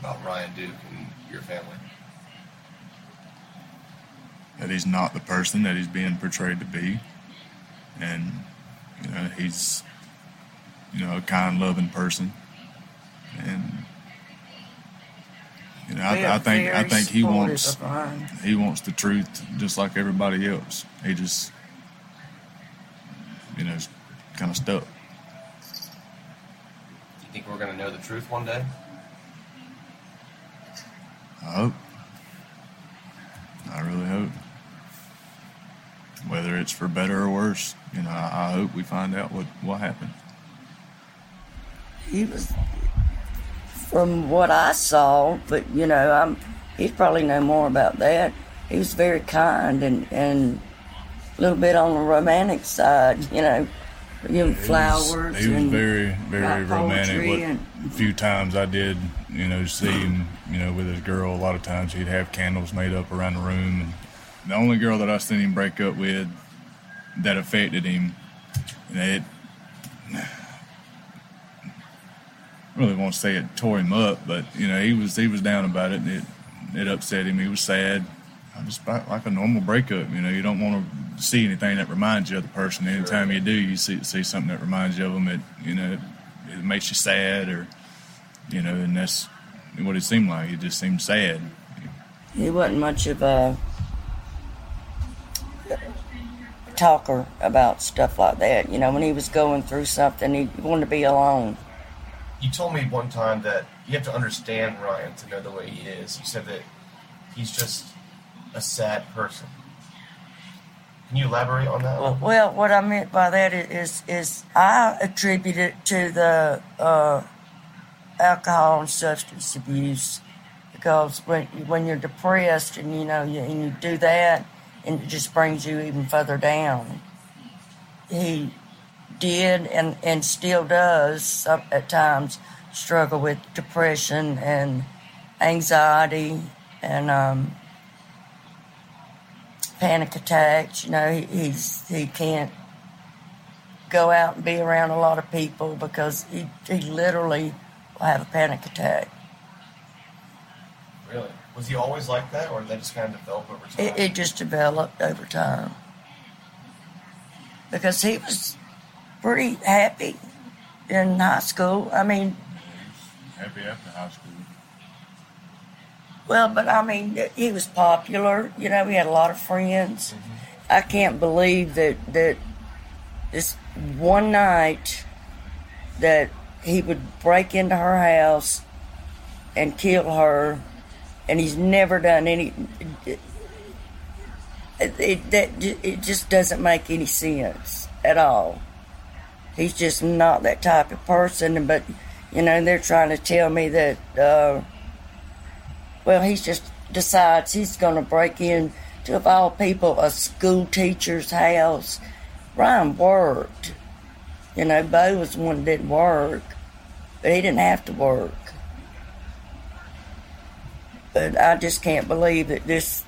about 0.00 0.24
Ryan 0.24 0.50
Duke 0.56 0.70
and 0.96 1.06
your 1.30 1.42
family? 1.42 1.76
That 4.58 4.70
he's 4.70 4.86
not 4.86 5.12
the 5.12 5.20
person 5.20 5.62
that 5.64 5.76
he's 5.76 5.88
being 5.88 6.16
portrayed 6.16 6.58
to 6.60 6.64
be, 6.64 7.00
and 8.00 8.32
you 9.02 9.10
know 9.10 9.24
he's 9.36 9.82
you 10.94 11.04
know 11.04 11.16
a 11.16 11.20
kind, 11.20 11.60
loving 11.60 11.88
person, 11.88 12.32
and 13.38 13.62
you 15.88 15.96
know 15.96 16.02
I, 16.02 16.36
I 16.36 16.38
think 16.38 16.72
I 16.72 16.84
think 16.84 17.08
he 17.08 17.24
wants 17.24 17.76
he 18.42 18.54
wants 18.54 18.80
the 18.82 18.92
truth 18.92 19.44
just 19.56 19.76
like 19.76 19.96
everybody 19.96 20.46
else. 20.46 20.84
He 21.04 21.14
just 21.14 21.52
you 23.58 23.64
know 23.64 23.72
is 23.72 23.88
kind 24.36 24.50
of 24.50 24.56
stuck. 24.56 24.84
Do 24.84 24.88
you 27.26 27.32
think 27.32 27.48
we're 27.48 27.58
going 27.58 27.72
to 27.72 27.76
know 27.76 27.90
the 27.90 27.98
truth 27.98 28.30
one 28.30 28.44
day? 28.44 28.64
I 31.42 31.52
hope. 31.52 31.72
I 33.70 33.80
really 33.80 34.06
hope. 34.06 34.30
Whether 36.28 36.56
it's 36.56 36.72
for 36.72 36.88
better 36.88 37.22
or 37.22 37.30
worse, 37.30 37.74
you 37.92 38.02
know, 38.02 38.10
I, 38.10 38.48
I 38.48 38.52
hope 38.52 38.74
we 38.74 38.82
find 38.82 39.14
out 39.14 39.30
what, 39.30 39.44
what 39.60 39.80
happened. 39.80 40.10
He 42.10 42.24
was, 42.24 42.52
from 43.88 44.30
what 44.30 44.50
I 44.50 44.72
saw, 44.72 45.38
but 45.48 45.68
you 45.70 45.86
know, 45.86 46.12
I'm. 46.12 46.36
He'd 46.76 46.96
probably 46.96 47.22
know 47.22 47.40
more 47.40 47.68
about 47.68 47.98
that. 48.00 48.32
He 48.68 48.78
was 48.78 48.94
very 48.94 49.20
kind 49.20 49.82
and 49.82 50.08
and 50.10 50.60
a 51.38 51.40
little 51.40 51.56
bit 51.56 51.76
on 51.76 51.94
the 51.94 52.00
romantic 52.00 52.64
side, 52.64 53.18
you 53.32 53.42
know, 53.42 53.66
giving 54.26 54.54
flowers. 54.54 55.38
He 55.38 55.48
was, 55.48 55.56
he 55.58 55.64
was 55.64 55.64
very, 55.64 56.16
very 56.28 56.64
romantic. 56.64 57.28
What 57.28 57.38
and- 57.40 57.92
few 57.92 58.12
times 58.12 58.56
I 58.56 58.66
did, 58.66 58.96
you 59.28 59.46
know, 59.46 59.66
see 59.66 59.90
him, 59.90 60.26
you 60.50 60.58
know, 60.58 60.72
with 60.72 60.86
his 60.86 61.00
girl. 61.00 61.34
A 61.34 61.36
lot 61.36 61.54
of 61.54 61.62
times 61.62 61.92
he'd 61.92 62.06
have 62.06 62.32
candles 62.32 62.72
made 62.72 62.94
up 62.94 63.12
around 63.12 63.34
the 63.34 63.40
room. 63.40 63.80
And 63.82 64.50
the 64.50 64.54
only 64.54 64.78
girl 64.78 64.98
that 64.98 65.10
I 65.10 65.18
seen 65.18 65.40
him 65.40 65.54
break 65.54 65.80
up 65.80 65.96
with 65.96 66.28
that 67.18 67.36
affected 67.36 67.84
him, 67.84 68.14
and 68.90 68.98
it 68.98 69.22
really 72.76 72.94
won't 72.94 73.14
say 73.14 73.36
it 73.36 73.44
tore 73.56 73.78
him 73.78 73.92
up, 73.92 74.26
but 74.26 74.44
you 74.56 74.68
know, 74.68 74.80
he 74.80 74.92
was 74.92 75.16
he 75.16 75.26
was 75.26 75.40
down 75.40 75.64
about 75.64 75.92
it. 75.92 76.00
And 76.00 76.10
it 76.10 76.24
it 76.74 76.88
upset 76.88 77.26
him. 77.26 77.38
He 77.38 77.48
was 77.48 77.60
sad. 77.60 78.04
Just 78.66 78.86
like 78.86 79.26
a 79.26 79.30
normal 79.30 79.60
breakup, 79.60 80.10
you 80.10 80.20
know. 80.20 80.28
You 80.28 80.40
don't 80.40 80.60
want 80.60 80.86
to 81.16 81.22
see 81.22 81.44
anything 81.44 81.76
that 81.76 81.88
reminds 81.88 82.30
you 82.30 82.36
of 82.38 82.44
the 82.44 82.48
person. 82.50 82.86
Anytime 82.86 83.32
you 83.32 83.40
do, 83.40 83.50
you 83.50 83.76
see 83.76 84.02
see 84.04 84.22
something 84.22 84.48
that 84.48 84.60
reminds 84.60 84.96
you 84.96 85.06
of 85.06 85.12
them. 85.12 85.28
It 85.28 85.40
you 85.64 85.74
know, 85.74 85.98
it 86.48 86.64
makes 86.64 86.88
you 86.88 86.94
sad, 86.94 87.48
or 87.48 87.66
you 88.50 88.62
know, 88.62 88.74
and 88.74 88.96
that's 88.96 89.24
what 89.80 89.96
it 89.96 90.02
seemed 90.02 90.28
like. 90.28 90.50
He 90.50 90.56
just 90.56 90.78
seemed 90.78 91.02
sad. 91.02 91.40
He 92.34 92.48
wasn't 92.48 92.78
much 92.78 93.06
of 93.06 93.22
a 93.22 93.56
talker 96.76 97.26
about 97.40 97.82
stuff 97.82 98.18
like 98.18 98.38
that. 98.38 98.70
You 98.70 98.78
know, 98.78 98.92
when 98.92 99.02
he 99.02 99.12
was 99.12 99.28
going 99.28 99.62
through 99.62 99.86
something, 99.86 100.32
he 100.32 100.48
wanted 100.60 100.82
to 100.82 100.90
be 100.90 101.02
alone. 101.02 101.56
You 102.44 102.50
told 102.50 102.74
me 102.74 102.82
one 102.82 103.08
time 103.08 103.40
that 103.42 103.64
you 103.86 103.94
have 103.94 104.02
to 104.02 104.14
understand 104.14 104.78
Ryan 104.82 105.14
to 105.14 105.28
know 105.30 105.40
the 105.40 105.50
way 105.50 105.70
he 105.70 105.88
is. 105.88 106.18
You 106.20 106.26
said 106.26 106.44
that 106.44 106.60
he's 107.34 107.50
just 107.50 107.86
a 108.54 108.60
sad 108.60 109.02
person. 109.14 109.46
Can 111.08 111.16
you 111.16 111.24
elaborate 111.24 111.66
on 111.66 111.82
that? 111.84 111.98
Well, 111.98 112.18
well, 112.20 112.52
what 112.52 112.70
I 112.70 112.82
meant 112.82 113.10
by 113.10 113.30
that 113.30 113.54
is 113.54 114.02
is 114.06 114.44
I 114.54 114.98
attribute 115.00 115.56
it 115.56 115.74
to 115.86 116.12
the 116.12 116.62
uh, 116.78 117.22
alcohol 118.20 118.80
and 118.80 118.90
substance 118.90 119.56
abuse 119.56 120.20
because 120.74 121.20
when 121.20 121.46
when 121.66 121.86
you're 121.86 121.96
depressed 121.96 122.76
and 122.76 122.94
you 122.94 123.06
know 123.06 123.22
you, 123.22 123.40
and 123.40 123.64
you 123.64 123.74
do 123.80 123.96
that 123.98 124.44
and 124.84 125.00
it 125.00 125.08
just 125.08 125.32
brings 125.32 125.64
you 125.64 125.80
even 125.80 126.04
further 126.04 126.36
down. 126.36 127.00
He 128.10 128.52
did 129.18 129.66
and 129.66 129.96
and 130.02 130.24
still 130.24 130.64
does 130.64 131.22
some, 131.24 131.62
at 131.70 131.88
times 131.88 132.38
struggle 132.72 133.20
with 133.20 133.38
depression 133.54 134.38
and 134.38 134.84
anxiety 135.40 136.40
and 136.82 137.10
um, 137.10 137.54
panic 139.78 140.14
attacks. 140.16 140.84
You 140.84 140.90
know, 140.90 141.12
he, 141.12 141.22
he's 141.22 141.86
he 141.88 142.06
can't 142.06 142.52
go 143.90 144.10
out 144.10 144.36
and 144.36 144.44
be 144.44 144.56
around 144.56 144.90
a 144.90 144.98
lot 144.98 145.18
of 145.18 145.30
people 145.30 145.76
because 145.76 146.24
he, 146.24 146.48
he 146.66 146.80
literally 146.80 147.54
will 147.98 148.06
have 148.06 148.22
a 148.22 148.24
panic 148.24 148.66
attack. 148.66 149.08
Really? 151.12 151.28
Was 151.56 151.68
he 151.68 151.76
always 151.76 152.08
like 152.08 152.32
that, 152.32 152.50
or 152.50 152.60
did 152.60 152.70
that 152.70 152.80
just 152.80 152.94
kind 152.94 153.14
of 153.14 153.20
develop 153.20 153.48
over 153.48 153.66
time? 153.66 153.86
It, 153.86 153.98
it 153.98 154.14
just 154.14 154.36
developed 154.36 155.00
over 155.00 155.24
time. 155.24 155.70
Because 157.70 158.02
he 158.02 158.18
was 158.18 158.56
pretty 159.24 159.54
happy 159.64 160.14
in 160.90 161.18
high 161.18 161.38
school. 161.38 161.88
I 161.90 162.02
mean, 162.04 162.36
Happy 163.38 163.62
after 163.62 163.90
high 163.90 164.10
school. 164.10 164.32
well, 166.28 166.48
but 166.50 166.68
I 166.68 166.82
mean, 166.82 167.18
he 167.34 167.50
was 167.50 167.66
popular. 167.66 168.52
You 168.58 168.68
know, 168.68 168.84
he 168.84 168.94
had 168.94 169.06
a 169.06 169.10
lot 169.10 169.30
of 169.30 169.40
friends. 169.40 170.12
Mm-hmm. 170.12 170.32
I 170.68 170.80
can't 170.82 171.18
believe 171.18 171.74
that 171.76 171.96
that 172.12 172.36
this 173.32 173.54
one 173.96 174.30
night 174.30 175.06
that 176.00 176.28
he 176.62 176.82
would 176.82 177.00
break 177.20 177.54
into 177.54 177.76
her 177.76 177.98
house 177.98 178.60
and 179.56 179.78
kill 179.78 180.04
her, 180.12 180.60
and 181.26 181.40
he's 181.40 181.56
never 181.56 181.98
done 181.98 182.28
any. 182.28 182.52
It, 183.06 183.18
it, 184.98 185.30
that, 185.30 185.50
it 185.62 186.02
just 186.02 186.28
doesn't 186.28 186.60
make 186.62 186.90
any 186.90 187.06
sense 187.06 187.88
at 188.04 188.18
all. 188.18 188.60
He's 189.56 189.74
just 189.74 190.02
not 190.02 190.42
that 190.42 190.62
type 190.62 190.90
of 190.92 191.04
person. 191.06 191.66
But 191.66 191.82
you 192.32 192.42
know, 192.42 192.62
they're 192.64 192.78
trying 192.78 193.10
to 193.10 193.18
tell 193.18 193.50
me 193.50 193.68
that. 193.68 194.18
Uh, 194.18 194.62
well, 196.04 196.22
he 196.22 196.36
just 196.36 196.62
decides 196.92 197.52
he's 197.52 197.76
going 197.76 197.94
to 197.94 198.02
break 198.02 198.40
in 198.40 198.72
to, 199.04 199.16
of 199.16 199.26
all 199.26 199.50
people, 199.50 199.98
a 200.00 200.10
school 200.10 200.66
teacher's 200.66 201.30
house. 201.30 202.00
Ryan 202.56 202.96
worked. 202.96 203.74
You 204.56 204.64
know, 204.64 204.82
Bo 204.82 205.18
was 205.18 205.34
the 205.34 205.40
one 205.40 205.56
that 205.56 205.64
didn't 205.64 205.88
work, 205.88 206.42
but 207.22 207.32
he 207.32 207.40
didn't 207.40 207.58
have 207.58 207.84
to 207.86 207.92
work. 207.92 208.32
But 211.12 211.38
I 211.38 211.56
just 211.56 211.82
can't 211.82 212.06
believe 212.06 212.48
that 212.48 212.66
this 212.66 213.02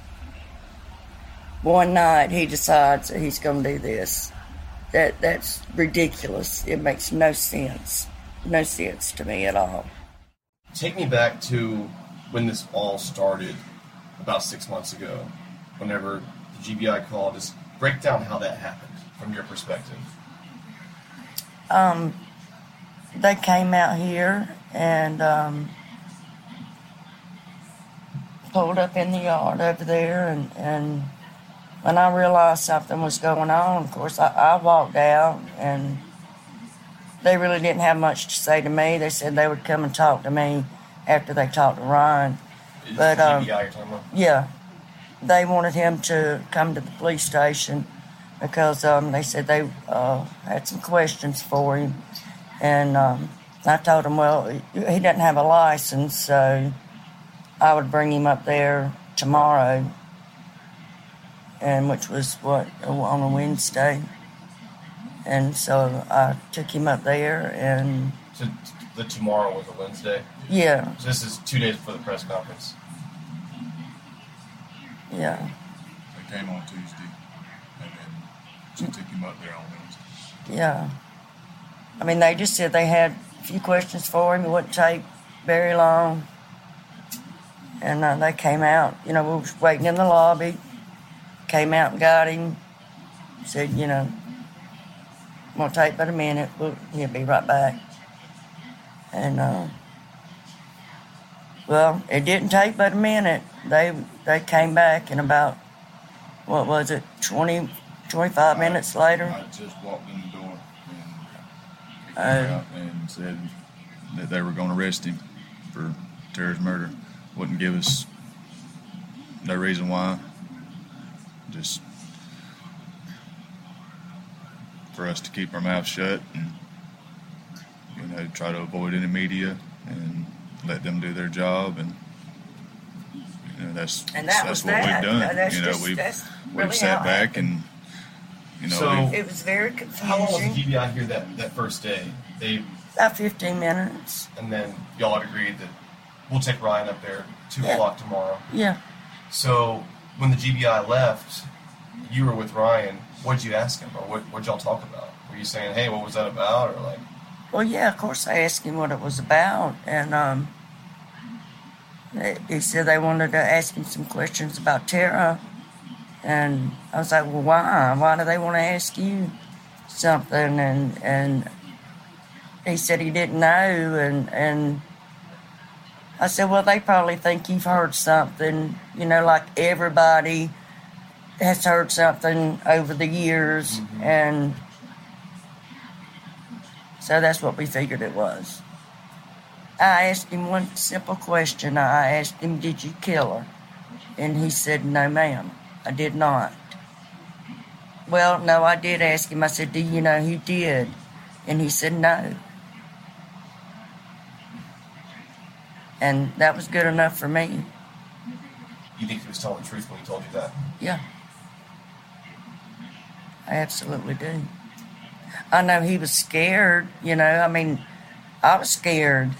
one 1.62 1.94
night 1.94 2.30
he 2.30 2.46
decides 2.46 3.09
that 3.09 3.20
he's 3.20 3.38
going 3.38 3.62
to 3.62 3.72
do 3.72 3.78
this. 3.78 4.32
That 4.92 5.20
that's 5.20 5.62
ridiculous. 5.75 6.66
It 6.66 6.79
makes 6.79 7.12
no 7.12 7.33
sense. 7.33 8.07
No 8.44 8.62
sense 8.62 9.12
to 9.12 9.25
me 9.25 9.46
at 9.46 9.57
all. 9.57 9.87
Take 10.75 10.96
me 10.96 11.07
back 11.07 11.40
to 11.42 11.88
when 12.31 12.46
this 12.46 12.66
all 12.72 12.99
started 12.99 13.55
about 14.20 14.42
six 14.42 14.68
months 14.68 14.92
ago, 14.92 15.27
whenever 15.79 16.22
the 16.57 16.75
GBI 16.75 17.09
called. 17.09 17.35
Just 17.35 17.55
break 17.79 18.01
down 18.01 18.22
how 18.22 18.38
that 18.38 18.59
happened 18.59 18.92
from 19.18 19.33
your 19.33 19.42
perspective. 19.44 19.99
Um, 21.70 22.14
they 23.14 23.35
came 23.35 23.75
out 23.75 23.99
here 23.99 24.55
and 24.72 25.20
um, 25.20 25.68
pulled 28.53 28.79
up 28.79 28.96
in 28.96 29.11
the 29.11 29.18
yard 29.18 29.61
over 29.61 29.85
there, 29.85 30.29
and, 30.29 30.51
and 30.57 31.05
when 31.87 31.99
I 31.99 32.12
realized 32.12 32.64
something 32.64 33.01
was 33.01 33.18
going 33.18 33.49
on, 33.49 33.85
of 33.85 33.92
course, 33.92 34.18
I, 34.18 34.27
I 34.27 34.61
walked 34.61 34.96
out, 34.96 35.40
and 35.57 35.99
they 37.22 37.37
really 37.37 37.61
didn't 37.61 37.79
have 37.83 37.96
much 37.96 38.25
to 38.25 38.35
say 38.35 38.61
to 38.61 38.68
me. 38.68 38.99
They 38.99 39.09
said 39.09 39.37
they 39.37 39.46
would 39.46 39.64
come 39.64 39.85
and 39.85 39.94
talk 39.94 40.25
to 40.25 40.31
me 40.33 40.64
after 41.07 41.33
they 41.33 41.46
talked 41.46 41.79
to 41.79 41.85
Ryan. 41.85 42.38
Is 42.90 42.96
But 42.96 43.18
the 43.18 43.37
um, 43.37 43.44
you're 43.44 43.55
about? 43.61 44.03
yeah, 44.12 44.49
they 45.22 45.44
wanted 45.44 45.75
him 45.75 46.01
to 46.01 46.42
come 46.51 46.75
to 46.75 46.81
the 46.81 46.90
police 46.99 47.22
station 47.22 47.87
because 48.40 48.85
um, 48.85 49.12
they 49.12 49.22
said 49.22 49.46
they 49.46 49.70
uh, 49.88 50.25
had 50.42 50.66
some 50.66 50.81
questions 50.81 51.40
for 51.40 51.77
him, 51.77 51.94
and 52.61 52.96
um, 52.96 53.29
I 53.64 53.77
told 53.77 54.07
him, 54.07 54.16
well, 54.16 54.49
he 54.49 54.61
he 54.75 54.99
doesn't 54.99 55.20
have 55.20 55.37
a 55.37 55.44
license, 55.44 56.18
so 56.18 56.72
I 57.61 57.75
would 57.75 57.92
bring 57.92 58.11
him 58.11 58.27
up 58.27 58.44
there 58.44 58.92
tomorrow, 59.14 59.88
and 61.61 61.88
which 61.88 62.09
was 62.09 62.35
what 62.37 62.66
on 62.85 63.21
a 63.23 63.29
Wednesday, 63.29 64.03
and 65.25 65.57
so 65.57 66.05
I 66.11 66.37
took 66.53 66.71
him 66.71 66.87
up 66.88 67.03
there, 67.05 67.53
and 67.57 68.12
So 68.35 68.47
the 68.97 69.05
tomorrow 69.05 69.57
was 69.57 69.66
a 69.69 69.73
Wednesday. 69.81 70.23
yeah, 70.49 70.97
So 70.99 71.09
this 71.09 71.23
is 71.25 71.38
two 71.38 71.59
days 71.59 71.77
before 71.77 71.95
the 71.95 72.01
press 72.01 72.25
conference. 72.25 72.75
yeah. 75.12 75.49
They 76.31 76.37
came 76.37 76.49
on 76.51 76.61
Tuesday, 76.62 77.09
and 77.81 77.90
then 77.90 78.11
she 78.77 78.85
took 78.87 79.07
him 79.07 79.25
up 79.25 79.35
there 79.42 79.55
on 79.55 79.64
Wednesday. 79.71 80.57
Yeah. 80.57 80.90
I 82.01 82.05
mean, 82.05 82.19
they 82.19 82.35
just 82.35 82.55
said 82.55 82.73
they 82.73 82.87
had 82.87 83.12
a 83.40 83.45
few 83.45 83.61
questions 83.61 84.07
for 84.09 84.35
him. 84.37 84.45
It 84.45 84.51
wouldn't 84.51 84.75
take 84.75 85.03
very 85.47 85.75
long. 85.75 86.27
And 87.81 88.05
uh, 88.05 88.16
they 88.16 88.33
came 88.33 88.62
out. 88.62 88.97
You 89.07 89.12
know, 89.12 89.23
we 89.23 89.40
was 89.40 89.59
waiting 89.61 89.87
in 89.87 89.95
the 89.95 90.05
lobby. 90.05 90.57
Came 91.48 91.72
out 91.72 91.92
and 91.92 92.00
got 92.00 92.28
him. 92.28 92.56
Said, 93.44 93.70
you 93.70 93.87
know, 93.87 94.09
won't 95.56 95.74
take 95.74 95.96
but 95.96 96.09
a 96.09 96.12
minute. 96.12 96.50
We'll, 96.59 96.76
he'll 96.92 97.09
be 97.09 97.24
right 97.24 97.46
back. 97.46 97.80
And, 99.12 99.38
uh, 99.38 99.68
well, 101.68 102.02
it 102.11 102.24
didn't 102.24 102.50
take 102.50 102.76
but 102.76 102.92
a 102.92 102.96
minute. 102.96 103.42
They 103.68 103.94
they 104.24 104.40
came 104.40 104.74
back 104.74 105.11
in 105.11 105.18
about, 105.18 105.54
what 106.46 106.66
was 106.66 106.90
it, 106.90 107.02
20, 107.22 107.68
25 108.09 108.59
minutes 108.59 108.94
later? 108.94 109.24
I 109.24 109.42
just 109.56 109.76
walked 109.85 110.09
in 110.11 110.20
the 110.20 110.38
door 110.38 110.59
and 112.16 112.46
out 112.46 112.64
and 112.74 113.11
said 113.11 113.38
that 114.16 114.30
they 114.30 114.42
were 114.42 114.52
going 114.52 114.68
to 114.68 114.74
arrest 114.74 115.04
him 115.04 115.18
for 115.72 115.94
Tara's 116.32 116.61
murder. 116.61 116.90
Wouldn't 117.37 117.59
give 117.59 117.74
us 117.74 118.06
no 119.44 119.54
reason 119.54 119.88
why. 119.88 120.18
Just 121.57 121.81
for 124.95 125.07
us 125.07 125.21
to 125.21 125.31
keep 125.31 125.53
our 125.55 125.61
mouths 125.61 125.88
shut 125.88 126.21
and 126.35 126.51
you 127.97 128.07
know 128.09 128.27
try 128.35 128.51
to 128.53 128.59
avoid 128.61 128.95
any 128.95 129.07
media 129.07 129.57
and 129.87 130.25
let 130.66 130.83
them 130.83 131.01
do 131.01 131.12
their 131.12 131.29
job 131.29 131.79
and 131.79 131.95
you 133.59 133.66
know 133.66 133.73
that's 133.75 134.05
And 134.14 134.27
that 134.29 134.45
that's 134.45 134.49
was 134.49 134.64
what 134.64 134.71
that. 134.73 135.03
we've 135.03 135.11
done. 135.12 135.37
That's 135.37 135.55
you 135.55 135.61
know 135.62 135.69
just- 135.73 135.85
we've 135.85 135.97
we've 135.99 136.57
really 136.57 136.73
sat 136.75 137.05
back 137.05 137.37
and 137.37 137.62
you 138.61 138.69
know 138.69 138.77
So- 138.77 139.11
It 139.12 139.27
was 139.27 139.42
very 139.42 139.71
confusing. 139.71 140.07
How 140.07 140.19
long 140.19 140.27
was 140.33 140.37
the 140.38 140.45
confusing. 140.47 140.73
GBI 140.73 140.92
here 140.92 141.05
that, 141.05 141.37
that 141.37 141.53
first 141.53 141.83
day? 141.83 142.07
They 142.40 142.62
About 142.95 143.16
15 143.16 143.61
minutes. 143.61 144.29
and 144.38 144.51
then 144.53 144.75
y'all 144.99 145.19
had 145.21 145.29
agreed 145.29 145.59
that 145.59 145.69
we'll 146.31 146.40
take 146.40 146.61
Ryan 146.62 146.88
up 146.88 147.01
there 147.03 147.25
two 147.51 147.62
Yeah. 147.62 147.75
o'clock 147.75 147.99
tomorrow. 147.99 148.38
Yeah. 148.53 148.79
So 149.31 149.85
when 150.18 150.31
the 150.31 150.37
GBI 150.37 150.88
left, 150.88 151.44
you 152.11 152.24
were 152.24 152.35
with 152.35 152.52
Ryan. 152.52 152.96
What'd 153.22 153.44
you 153.44 153.55
ask 153.55 153.81
him, 153.81 153.90
or 153.96 154.02
what 154.02 154.22
what 154.33 154.46
y'all 154.46 154.59
talk 154.59 154.83
about? 154.83 155.11
Were 155.31 155.37
you 155.37 155.44
saying, 155.44 155.74
"Hey, 155.74 155.88
what 155.88 156.05
was 156.05 156.14
that 156.14 156.26
about?" 156.26 156.74
Or 156.74 156.81
like, 156.83 156.98
Well, 157.52 157.64
yeah, 157.64 157.88
of 157.88 157.96
course, 157.96 158.26
I 158.26 158.38
asked 158.38 158.64
him 158.64 158.76
what 158.76 158.92
it 158.92 159.00
was 159.00 159.18
about. 159.18 159.74
And 159.87 160.14
um, 160.14 160.48
he 162.48 162.61
said 162.61 162.87
they 162.87 162.98
wanted 162.98 163.33
to 163.33 163.38
ask 163.38 163.74
him 163.74 163.85
some 163.85 164.05
questions 164.05 164.59
about 164.59 164.88
Tara. 164.88 165.40
And 166.22 166.72
I 166.92 166.98
was 166.98 167.12
like, 167.12 167.24
well, 167.26 167.42
why? 167.42 167.94
Why 167.96 168.16
do 168.16 168.24
they 168.24 168.38
want 168.38 168.57
to 168.57 168.61
ask 168.61 168.96
you 168.98 169.31
something? 169.88 170.59
And, 170.59 171.02
and 171.02 171.50
he 172.66 172.76
said 172.76 173.00
he 173.00 173.11
didn't 173.11 173.38
know. 173.38 173.46
And, 173.46 174.33
and 174.33 174.81
I 176.18 176.29
said, 176.29 176.50
well, 176.50 176.62
they 176.62 176.81
probably 176.81 177.16
think 177.16 177.48
you've 177.48 177.64
heard 177.64 177.94
something, 177.94 178.74
you 178.96 179.05
know, 179.05 179.24
like 179.24 179.44
everybody 179.59 180.50
has 181.38 181.64
heard 181.64 181.92
something 181.92 182.59
over 182.66 182.94
the 182.94 183.07
years. 183.07 183.81
Mm-hmm. 183.81 184.02
And 184.02 184.55
so 187.00 187.20
that's 187.20 187.42
what 187.42 187.57
we 187.59 187.66
figured 187.66 188.00
it 188.00 188.14
was. 188.14 188.62
I 189.79 190.05
asked 190.05 190.29
him 190.29 190.48
one 190.48 190.74
simple 190.74 191.16
question. 191.16 191.76
I 191.76 192.12
asked 192.12 192.37
him, 192.37 192.59
Did 192.59 192.83
you 192.83 192.94
kill 193.02 193.40
her? 193.40 193.46
And 194.16 194.38
he 194.38 194.48
said, 194.48 194.87
No, 194.87 195.11
ma'am, 195.11 195.50
I 195.85 195.90
did 195.90 196.14
not. 196.14 196.52
Well, 198.09 198.38
no, 198.38 198.64
I 198.64 198.76
did 198.76 199.02
ask 199.02 199.29
him. 199.29 199.42
I 199.42 199.48
said, 199.48 199.72
Do 199.72 199.81
you 199.81 200.00
know 200.00 200.22
who 200.22 200.38
did? 200.38 200.88
And 201.46 201.61
he 201.61 201.68
said, 201.68 201.92
No. 201.92 202.35
And 206.00 206.32
that 206.37 206.54
was 206.54 206.68
good 206.68 206.87
enough 206.87 207.18
for 207.18 207.28
me. 207.28 207.64
you 208.98 209.06
think 209.06 209.22
he 209.22 209.28
was 209.28 209.38
telling 209.38 209.62
the 209.62 209.68
truth 209.68 209.90
when 209.90 209.98
he 210.00 210.06
told 210.06 210.22
you 210.24 210.28
that? 210.32 210.52
Yeah. 210.80 211.00
I 213.46 213.54
absolutely 213.54 214.14
do. 214.14 214.42
I 215.52 215.62
know 215.62 215.80
he 215.80 215.96
was 215.98 216.11
scared, 216.11 216.88
you 217.02 217.14
know. 217.16 217.24
I 217.24 217.48
mean, 217.48 217.80
I 218.42 218.59
was 218.59 218.70
scared. 218.70 219.30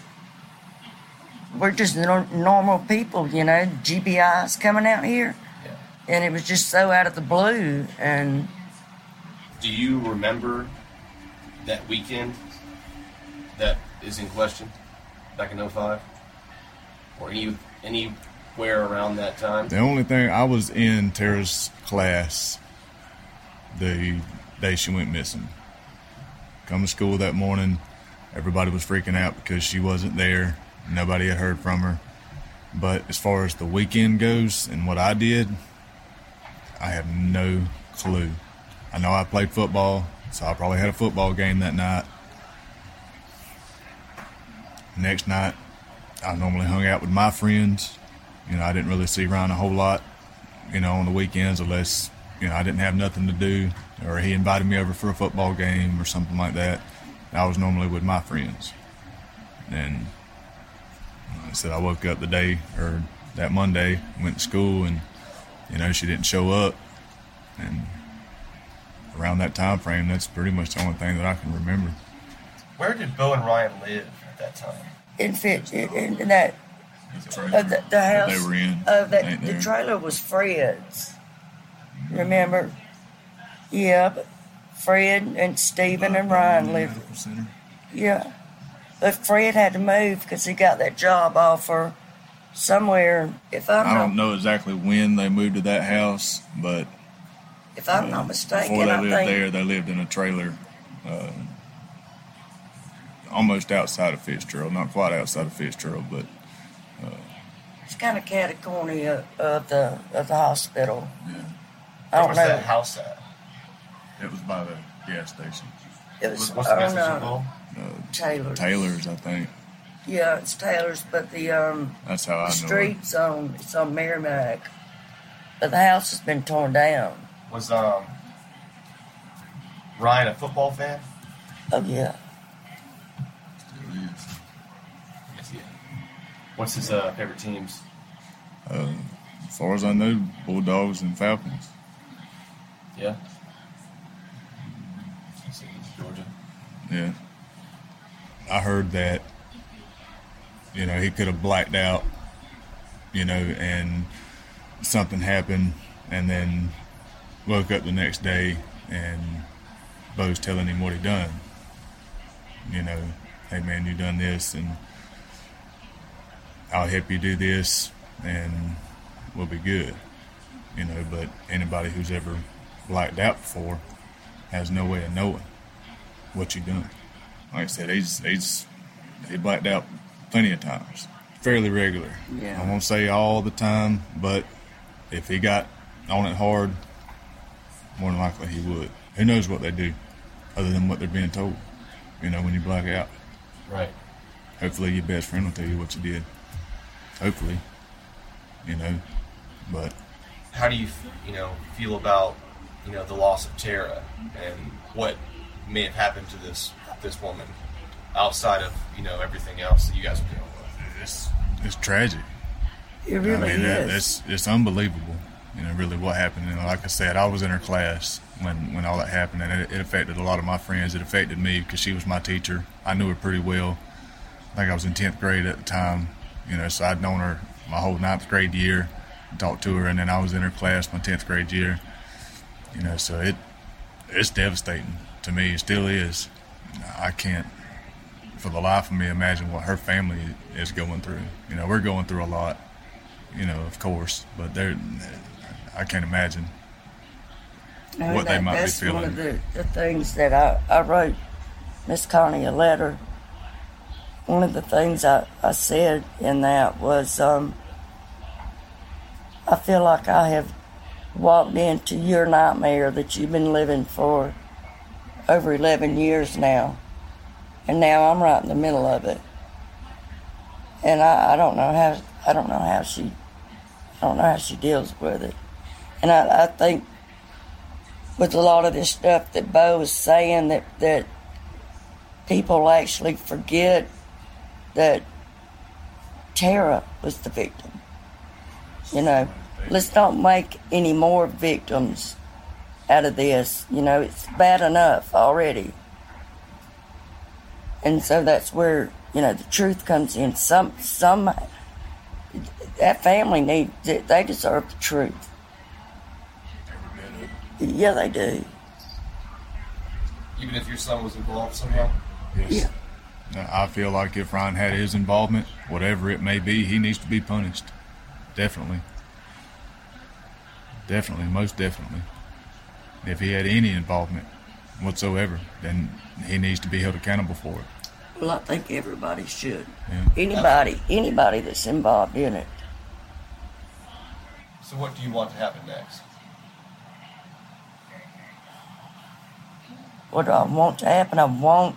We're 1.59 1.73
just 1.73 1.97
nor- 1.97 2.27
normal 2.33 2.79
people, 2.81 3.29
you 3.29 3.45
know. 3.45 3.67
GBI's 3.83 4.57
coming 4.57 4.87
out 4.87 5.05
here. 5.05 5.35
And 6.09 6.25
it 6.25 6.31
was 6.31 6.47
just 6.47 6.69
so 6.69 6.91
out 6.93 7.07
of 7.07 7.15
the 7.17 7.21
blue. 7.21 7.87
And 7.99 8.49
Do 9.61 9.69
you 9.73 9.99
remember 9.99 10.69
that 11.67 11.89
weekend 11.89 12.35
that 13.59 13.79
is 14.05 14.19
in 14.21 14.29
question 14.31 14.71
back 15.37 15.51
in 15.51 15.69
05? 15.69 16.01
Or 17.21 17.31
any 17.31 17.57
anywhere 17.83 18.85
around 18.85 19.17
that 19.17 19.39
time? 19.39 19.69
The 19.69 19.79
only 19.79 20.05
thing 20.05 20.31
I 20.31 20.45
was 20.45 20.71
in 20.71 21.13
Tara's 21.13 21.71
class 21.87 22.59
the 23.79 24.21
day 24.61 24.77
she 24.77 24.91
went 24.91 25.11
missing. 25.11 25.49
Come 26.67 26.83
to 26.83 26.89
school 26.89 27.19
that 27.19 27.35
morning, 27.35 27.79
everybody 28.35 28.71
was 28.71 28.85
freaking 28.85 29.17
out 29.17 29.37
because 29.37 29.63
she 29.63 29.79
wasn't 29.79 30.17
there. 30.17 30.57
Nobody 30.91 31.29
had 31.29 31.39
heard 31.39 31.61
from 31.61 31.81
her. 31.81 32.01
But 32.75 33.09
as 33.09 33.17
far 33.17 33.45
as 33.45 33.55
the 33.55 33.65
weekend 33.65 34.19
goes 34.19 34.69
and 34.69 34.87
what 34.87 34.99
I 34.99 35.15
did, 35.15 35.49
I 36.81 36.89
have 36.89 37.07
no 37.07 37.63
clue. 37.95 38.31
I 38.93 38.99
know 38.99 39.13
I 39.13 39.25
played 39.25 39.51
football, 39.51 40.07
so 40.33 40.47
I 40.47 40.55
probably 40.55 40.79
had 40.79 40.89
a 40.89 40.93
football 40.93 41.33
game 41.33 41.61
that 41.61 41.75
night. 41.75 42.05
Next 44.99 45.29
night, 45.29 45.55
I 46.27 46.35
normally 46.35 46.67
hung 46.67 46.85
out 46.85 47.01
with 47.01 47.11
my 47.11 47.31
friends. 47.31 47.99
You 48.51 48.57
know, 48.57 48.65
I 48.65 48.73
didn't 48.73 48.91
really 48.91 49.07
see 49.07 49.27
Ryan 49.27 49.53
a 49.53 49.55
whole 49.55 49.71
lot, 49.71 50.03
you 50.73 50.81
know, 50.81 50.95
on 50.95 51.07
the 51.07 51.13
weekends 51.13 51.61
unless, 51.61 52.11
you 52.41 52.49
know, 52.49 52.55
I 52.55 52.63
didn't 52.63 52.81
have 52.81 52.97
nothing 52.97 53.27
to 53.29 53.33
do 53.33 53.71
or 54.05 54.19
he 54.19 54.33
invited 54.33 54.67
me 54.67 54.77
over 54.77 54.93
for 54.93 55.09
a 55.09 55.15
football 55.15 55.55
game 55.55 56.01
or 56.01 56.05
something 56.05 56.37
like 56.37 56.55
that. 56.55 56.81
I 57.33 57.47
was 57.47 57.59
normally 57.59 57.87
with 57.87 58.03
my 58.03 58.21
friends. 58.21 58.73
And 59.71 60.07
I 61.49 61.53
said, 61.53 61.71
I 61.71 61.79
woke 61.79 62.05
up 62.05 62.21
the 62.21 62.27
day 62.27 62.59
or 62.79 63.03
that 63.37 63.53
Monday, 63.53 64.01
went 64.23 64.37
to 64.37 64.41
school, 64.41 64.85
and, 64.85 65.01
you 65.71 65.79
know, 65.79 65.93
she 65.93 66.07
didn't 66.07 66.25
show 66.25 66.51
up. 66.51 66.75
And 67.59 67.83
around 69.19 69.39
that 69.39 69.55
time 69.55 69.79
frame, 69.79 70.09
that's 70.09 70.27
pretty 70.27 70.51
much 70.51 70.75
the 70.75 70.83
only 70.83 70.95
thing 70.95 71.17
that 71.19 71.27
I 71.27 71.35
can 71.35 71.53
remember. 71.53 71.93
Where 72.77 72.95
did 72.95 73.17
Bo 73.17 73.33
and 73.33 73.45
Ryan 73.45 73.73
live 73.81 74.09
at 74.29 74.39
that 74.39 74.57
time? 74.57 74.96
In 75.19 75.35
fit 75.35 75.73
in, 75.73 76.21
in 76.21 76.29
that 76.29 76.55
uh, 77.39 77.63
the, 77.63 77.83
the 77.91 78.01
house. 78.01 78.31
they 78.31 78.47
were 78.47 78.55
in. 78.55 78.83
Uh, 78.87 79.05
that 79.05 79.41
the 79.43 79.59
trailer 79.61 79.99
was 79.99 80.19
Fred's. 80.19 81.15
Remember? 82.11 82.71
Yeah, 83.71 84.11
but 84.11 84.27
Fred 84.79 85.35
and 85.37 85.59
Stephen 85.59 86.15
and 86.15 86.31
Ryan 86.31 86.73
lived. 86.73 87.01
Yeah, 87.93 88.33
but 89.01 89.15
Fred 89.15 89.55
had 89.55 89.73
to 89.73 89.79
move 89.79 90.23
because 90.23 90.45
he 90.45 90.55
got 90.55 90.79
that 90.79 90.97
job 90.97 91.37
offer 91.37 91.95
somewhere. 92.55 93.35
If 93.51 93.71
I'm 93.71 93.87
I 93.87 93.95
not, 93.95 94.07
don't 94.07 94.17
know 94.17 94.35
exactly 94.35 94.75
when 94.75 95.17
they 95.17 95.29
moved 95.29 95.57
to 95.57 95.61
that 95.63 95.85
house, 95.85 96.43
but 96.61 96.87
if 97.77 97.89
I'm 97.89 98.07
uh, 98.07 98.09
not 98.09 98.29
mistaken, 98.29 98.69
before 98.69 98.87
they 98.87 98.93
I 98.93 99.01
lived 99.01 99.15
think 99.15 99.31
there, 99.31 99.51
they 99.51 99.65
lived 99.65 99.89
in 99.89 99.99
a 99.99 100.07
trailer 100.07 100.55
uh, 101.07 101.31
almost 103.31 103.71
outside 103.73 104.15
of 104.15 104.23
Fitzgerald. 104.23 104.73
Not 104.73 104.91
quite 104.93 105.13
outside 105.13 105.47
of 105.47 105.53
Fitzgerald, 105.53 106.05
but 106.11 106.27
it's 107.85 107.95
kind 107.95 108.19
of 108.19 108.25
catty-corny 108.27 109.05
of, 109.05 109.25
of 109.39 109.69
the 109.69 109.99
of 110.13 110.29
the 110.29 110.35
hospital. 110.35 111.07
Yeah, 111.29 111.35
I 112.13 112.19
don't 112.19 112.29
was 112.31 112.37
know. 112.39 112.49
that 112.49 112.63
house 112.65 112.99
at? 112.99 113.19
it 114.23 114.31
was 114.31 114.41
by 114.41 114.65
the 114.65 114.77
gas 115.07 115.31
station. 115.35 115.67
It 116.21 116.31
was 116.31 116.53
What's 116.53 116.69
the 116.69 116.75
gas 116.77 116.97
on, 116.97 117.21
station 117.21 117.85
uh. 117.85 118.13
Taylor's. 118.13 118.59
Taylor's, 118.59 119.07
I 119.07 119.15
think. 119.17 119.49
Yeah, 120.07 120.39
it's 120.39 120.55
Taylor's, 120.55 121.03
but 121.11 121.31
the 121.31 121.51
um 121.53 121.95
That's 122.07 122.25
how 122.25 122.37
I 122.39 122.39
the 122.39 122.41
know 122.45 122.49
it. 122.49 122.55
streets 122.67 123.15
on 123.15 123.55
it's 123.57 123.75
on 123.75 123.95
Merrimack, 123.95 124.61
but 125.61 125.71
the 125.71 125.77
house 125.79 126.11
has 126.11 126.21
been 126.21 126.43
torn 126.43 126.73
down. 126.73 127.13
Was 127.53 127.71
um 127.71 128.05
Ryan 130.01 130.29
a 130.29 130.35
football 130.35 130.71
fan? 130.73 131.01
Oh 131.73 131.83
yeah, 131.83 132.17
Yes, 135.37 135.51
he 135.51 135.59
is. 135.59 135.65
What's 136.57 136.75
his 136.75 136.91
uh, 136.91 137.13
favorite 137.13 137.39
teams? 137.39 137.81
Uh, 138.69 138.93
as 139.47 139.59
far 139.59 139.75
as 139.75 139.85
I 139.85 139.93
know, 139.93 140.21
Bulldogs 140.47 141.03
and 141.03 141.17
Falcons. 141.17 141.69
Yeah. 142.99 143.17
Georgia. 145.97 146.25
Yeah. 146.91 147.13
I 148.51 148.61
heard 148.61 148.91
that, 148.93 149.23
you 150.75 150.87
know, 150.87 151.01
he 151.01 151.11
could 151.11 151.27
have 151.27 151.43
blacked 151.43 151.75
out, 151.75 152.05
you 153.13 153.25
know, 153.25 153.35
and 153.35 154.07
something 154.83 155.21
happened, 155.21 155.73
and 156.11 156.29
then 156.29 156.71
woke 157.47 157.71
up 157.71 157.85
the 157.85 157.93
next 157.93 158.23
day 158.23 158.57
and 158.89 159.21
Bo's 160.17 160.39
telling 160.39 160.67
him 160.67 160.81
what 160.81 160.93
he 160.93 160.99
done. 160.99 161.31
You 162.71 162.83
know, 162.83 163.03
hey 163.51 163.61
man, 163.61 163.87
you 163.87 163.95
done 163.95 164.19
this, 164.19 164.55
and 164.55 164.77
I'll 166.73 166.89
help 166.89 167.11
you 167.11 167.19
do 167.19 167.37
this, 167.37 167.91
and 168.25 168.77
we'll 169.35 169.47
be 169.47 169.59
good. 169.59 169.95
You 170.77 170.85
know, 170.85 171.05
but 171.11 171.29
anybody 171.49 171.89
who's 171.89 172.11
ever 172.11 172.37
blacked 172.89 173.19
out 173.19 173.37
before 173.37 173.81
has 174.51 174.71
no 174.71 174.85
way 174.85 175.05
of 175.05 175.15
knowing 175.15 175.43
what 176.35 176.55
you 176.55 176.61
done. 176.61 176.91
Like 177.53 177.65
I 177.65 177.67
said, 177.67 177.91
he's 177.91 178.19
he's 178.19 178.67
he 179.31 179.37
blacked 179.37 179.67
out 179.67 179.85
plenty 180.31 180.53
of 180.53 180.61
times, 180.61 181.09
fairly 181.41 181.71
regular. 181.71 182.11
Yeah. 182.41 182.61
I 182.63 182.69
won't 182.69 182.83
say 182.83 183.09
all 183.09 183.43
the 183.43 183.51
time, 183.51 184.03
but 184.17 184.45
if 185.11 185.29
he 185.29 185.39
got 185.39 185.67
on 186.11 186.27
it 186.27 186.37
hard, 186.37 186.71
more 187.99 188.11
than 188.11 188.21
likely 188.21 188.49
he 188.49 188.61
would. 188.69 188.91
Who 189.17 189.25
knows 189.25 189.49
what 189.49 189.63
they 189.63 189.71
do, 189.71 189.95
other 190.57 190.71
than 190.71 190.89
what 190.89 190.99
they're 190.99 191.09
being 191.09 191.31
told. 191.31 191.55
You 192.23 192.31
know, 192.31 192.43
when 192.43 192.55
you 192.55 192.61
black 192.61 192.87
out. 192.87 193.09
Right. 193.71 193.91
Hopefully, 194.61 194.93
your 194.93 195.05
best 195.05 195.29
friend 195.29 195.45
will 195.45 195.53
tell 195.53 195.69
you 195.69 195.79
what 195.79 195.95
you 195.95 196.03
did. 196.03 196.23
Hopefully, 197.21 197.59
you 198.67 198.77
know, 198.77 198.95
but 199.73 199.95
How 200.53 200.69
do 200.69 200.77
you, 200.77 200.89
you 201.27 201.33
know, 201.33 201.51
feel 201.77 201.97
about, 201.97 202.37
you 202.87 202.93
know, 202.93 203.05
the 203.05 203.15
loss 203.15 203.47
of 203.47 203.57
Tara 203.57 204.03
and 204.45 204.55
what 204.95 205.17
may 205.69 205.83
have 205.83 205.95
happened 205.95 206.29
to 206.31 206.37
this 206.43 206.73
this 207.03 207.21
woman 207.21 207.47
outside 208.15 208.63
of, 208.63 208.73
you 208.97 209.03
know, 209.03 209.21
everything 209.21 209.61
else 209.61 209.89
that 209.89 209.97
you 209.97 210.03
guys 210.03 210.21
are 210.21 210.25
dealing 210.25 210.41
with? 210.41 211.03
it's 211.03 211.29
it's 211.63 211.77
tragic. 211.77 212.21
it 213.07 213.17
really 213.17 213.51
I 213.51 213.53
mean, 213.57 213.63
that, 213.63 213.89
is. 213.89 213.95
it's 213.95 214.23
it's 214.29 214.49
unbelievable. 214.49 215.17
You 215.57 215.63
know, 215.63 215.73
really 215.75 215.97
what 215.97 216.17
happened. 216.17 216.51
And 216.51 216.59
like 216.59 216.85
I 216.85 216.89
said, 216.89 217.17
I 217.17 217.27
was 217.27 217.41
in 217.41 217.51
her 217.51 217.59
class 217.59 218.19
when 218.43 218.75
when 218.75 218.85
all 218.85 218.99
that 218.99 219.09
happened, 219.09 219.43
and 219.43 219.63
it, 219.63 219.73
it 219.73 219.81
affected 219.81 220.17
a 220.19 220.23
lot 220.23 220.39
of 220.39 220.45
my 220.45 220.59
friends. 220.59 220.95
It 220.95 221.01
affected 221.01 221.39
me 221.39 221.61
because 221.61 221.81
she 221.81 221.93
was 221.93 222.07
my 222.07 222.19
teacher. 222.19 222.67
I 222.85 222.93
knew 222.95 223.09
her 223.09 223.15
pretty 223.15 223.39
well. 223.39 223.79
I 224.53 224.57
think 224.57 224.71
I 224.71 224.75
was 224.75 224.85
in 224.85 224.93
tenth 224.95 225.19
grade 225.19 225.47
at 225.47 225.57
the 225.57 225.65
time. 225.65 226.09
You 226.49 226.57
know, 226.57 226.69
so 226.69 226.85
I'd 226.85 227.03
known 227.03 227.21
her 227.21 227.41
my 227.69 227.79
whole 227.79 227.99
ninth 227.99 228.29
grade 228.29 228.55
year. 228.55 228.89
Talked 229.39 229.63
to 229.65 229.75
her, 229.77 229.87
and 229.87 229.99
then 229.99 230.09
I 230.09 230.21
was 230.21 230.33
in 230.33 230.43
her 230.43 230.51
class 230.51 230.91
my 230.93 230.99
tenth 230.99 231.27
grade 231.27 231.53
year. 231.53 231.81
You 232.75 232.83
know, 232.83 232.97
so 232.97 233.21
it 233.21 233.35
it's 234.09 234.31
devastating 234.31 234.97
to 235.23 235.33
me. 235.33 235.55
It 235.55 235.61
still 235.61 235.87
is. 235.87 236.29
I 236.99 237.11
can't, 237.11 237.47
for 238.39 238.49
the 238.51 238.61
life 238.61 238.91
of 238.91 238.97
me, 238.97 239.09
imagine 239.09 239.53
what 239.53 239.65
her 239.65 239.77
family 239.77 240.21
is 240.55 240.73
going 240.73 241.01
through. 241.01 241.21
You 241.51 241.57
know, 241.57 241.67
we're 241.67 241.81
going 241.81 242.05
through 242.07 242.25
a 242.25 242.27
lot 242.27 242.59
you 243.37 243.47
know, 243.47 243.61
of 243.63 243.79
course, 243.79 244.25
but 244.37 244.55
they're, 244.55 244.77
I 245.77 245.85
can't 245.85 246.05
imagine 246.05 246.47
No, 247.99 248.15
what 248.15 248.27
they 248.27 248.41
might 248.41 248.65
be 248.65 248.71
feeling. 248.71 249.03
that's 249.03 249.17
one 249.17 249.27
of 249.29 249.43
the, 249.53 249.63
the 249.63 249.65
things 249.65 250.15
that 250.15 250.33
I, 250.33 250.61
I 250.73 250.81
wrote 250.81 251.15
Miss 251.87 252.07
Connie 252.07 252.45
a 252.45 252.53
letter. 252.53 252.99
One 254.27 254.43
of 254.43 254.53
the 254.53 254.63
things 254.63 255.05
I, 255.05 255.27
I 255.43 255.53
said 255.53 256.05
in 256.21 256.41
that 256.41 256.81
was 256.81 257.21
um, 257.21 257.55
I 259.47 259.55
feel 259.55 259.85
like 259.85 260.09
I 260.09 260.29
have 260.31 260.53
walked 261.15 261.57
into 261.57 261.95
your 261.95 262.27
nightmare 262.27 262.91
that 262.91 263.17
you've 263.17 263.31
been 263.31 263.53
living 263.53 263.85
for 263.85 264.35
over 265.29 265.55
11 265.55 265.97
years 265.97 266.37
now. 266.37 266.77
And 267.69 267.81
now 267.81 268.11
I'm 268.11 268.23
right 268.23 268.43
in 268.43 268.49
the 268.49 268.55
middle 268.55 268.87
of 268.87 269.05
it. 269.05 269.21
And 270.83 271.01
I, 271.01 271.35
I 271.35 271.37
don't 271.37 271.57
know 271.57 271.73
how 271.73 272.01
I 272.27 272.33
don't 272.33 272.49
know 272.49 272.59
how 272.59 272.83
she 272.83 273.13
I 274.03 274.07
don't 274.07 274.17
know 274.17 274.23
how 274.25 274.37
she 274.37 274.57
deals 274.57 274.93
with 275.01 275.23
it. 275.23 275.35
And 276.03 276.11
I, 276.11 276.45
I 276.45 276.47
think 276.47 276.85
with 278.19 278.35
a 278.35 278.41
lot 278.41 278.65
of 278.65 278.75
this 278.75 278.91
stuff 278.91 279.33
that 279.33 279.53
Bo 279.53 279.81
is 279.81 279.93
saying 279.93 280.49
that 280.49 280.65
that 280.81 281.07
people 282.29 282.69
actually 282.69 283.15
forget 283.15 283.89
that 284.77 285.03
Tara 286.35 286.85
was 287.03 287.19
the 287.19 287.31
victim. 287.31 287.73
You 288.93 289.03
know, 289.03 289.29
let's 289.69 289.95
not 289.95 290.17
make 290.17 290.61
any 290.71 290.93
more 290.93 291.27
victims 291.27 292.15
out 292.89 293.05
of 293.05 293.17
this. 293.17 293.67
You 293.71 293.83
know, 293.83 294.03
it's 294.03 294.27
bad 294.39 294.61
enough 294.61 295.15
already. 295.15 295.73
And 297.83 298.03
so 298.03 298.23
that's 298.23 298.55
where, 298.55 298.93
you 299.13 299.21
know, 299.21 299.35
the 299.35 299.45
truth 299.45 299.85
comes 299.85 300.17
in. 300.17 300.37
Some 300.37 300.73
some 300.79 301.31
that 302.79 303.03
family 303.03 303.41
need 303.41 303.71
they 303.83 304.25
deserve 304.25 304.69
the 304.69 304.77
truth. 304.81 305.29
Yeah, 307.59 307.93
they 307.93 308.09
do. 308.09 308.45
even 310.41 310.55
if 310.55 310.69
your 310.69 310.77
son 310.77 311.03
was 311.03 311.17
involved 311.17 311.55
somehow. 311.55 311.91
Yes. 312.49 312.69
I 313.35 313.67
feel 313.67 313.91
like 313.91 314.17
if 314.17 314.33
Ryan 314.33 314.55
had 314.55 314.73
his 314.73 314.95
involvement, 314.95 315.47
whatever 315.69 316.11
it 316.11 316.23
may 316.23 316.39
be, 316.39 316.65
he 316.65 316.79
needs 316.79 316.99
to 316.99 317.09
be 317.09 317.21
punished. 317.21 317.65
Definitely. 318.35 318.81
Definitely, 320.87 321.27
most 321.27 321.57
definitely. 321.57 322.03
If 323.05 323.21
he 323.21 323.33
had 323.33 323.47
any 323.47 323.71
involvement 323.71 324.27
whatsoever, 324.81 325.41
then 325.63 325.91
he 326.27 326.39
needs 326.39 326.61
to 326.61 326.69
be 326.69 326.81
held 326.81 326.95
accountable 326.95 327.35
for 327.35 327.55
it. 327.61 327.91
Well, 328.21 328.31
I 328.31 328.39
think 328.39 328.71
everybody 328.71 329.27
should. 329.27 329.67
Yeah. 329.89 330.09
Anybody, 330.17 330.81
anybody 330.89 331.41
that's 331.41 331.67
involved 331.67 332.17
in 332.17 332.35
it. 332.35 332.47
So, 334.63 334.77
what 334.77 334.97
do 334.97 335.03
you 335.03 335.13
want 335.13 335.31
to 335.31 335.37
happen 335.37 335.67
next? 335.67 336.01
What 340.11 340.27
do 340.27 340.33
I 340.33 340.45
want 340.47 340.79
to 340.79 340.87
happen? 340.87 341.19
I 341.19 341.25
want 341.25 341.77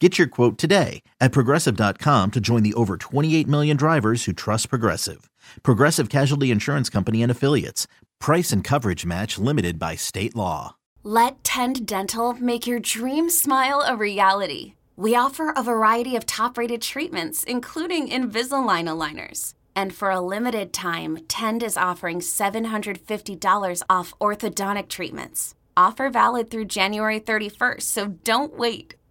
Get 0.00 0.16
your 0.16 0.28
quote 0.28 0.58
today 0.58 1.02
at 1.20 1.32
progressive.com 1.32 2.30
to 2.30 2.40
join 2.40 2.62
the 2.62 2.74
over 2.74 2.96
28 2.96 3.48
million 3.48 3.76
drivers 3.76 4.24
who 4.24 4.32
trust 4.32 4.68
Progressive. 4.70 5.28
Progressive 5.64 6.08
Casualty 6.08 6.52
Insurance 6.52 6.88
Company 6.88 7.20
and 7.20 7.32
Affiliates. 7.32 7.88
Price 8.20 8.52
and 8.52 8.62
coverage 8.62 9.04
match 9.04 9.38
limited 9.38 9.76
by 9.76 9.96
state 9.96 10.36
law. 10.36 10.76
Let 11.02 11.42
Tend 11.42 11.84
Dental 11.84 12.34
make 12.34 12.64
your 12.66 12.78
dream 12.78 13.28
smile 13.28 13.82
a 13.84 13.96
reality. 13.96 14.74
We 14.94 15.16
offer 15.16 15.50
a 15.50 15.64
variety 15.64 16.14
of 16.14 16.26
top 16.26 16.58
rated 16.58 16.82
treatments, 16.82 17.42
including 17.42 18.08
Invisalign 18.08 18.86
aligners. 18.86 19.54
And 19.74 19.92
for 19.94 20.10
a 20.10 20.20
limited 20.20 20.72
time, 20.72 21.18
Tend 21.28 21.62
is 21.62 21.76
offering 21.76 22.20
$750 22.20 23.82
off 23.90 24.12
orthodontic 24.20 24.88
treatments. 24.88 25.54
Offer 25.76 26.10
valid 26.10 26.50
through 26.50 26.66
January 26.66 27.20
31st, 27.20 27.82
so 27.82 28.06
don't 28.08 28.56
wait. 28.56 28.94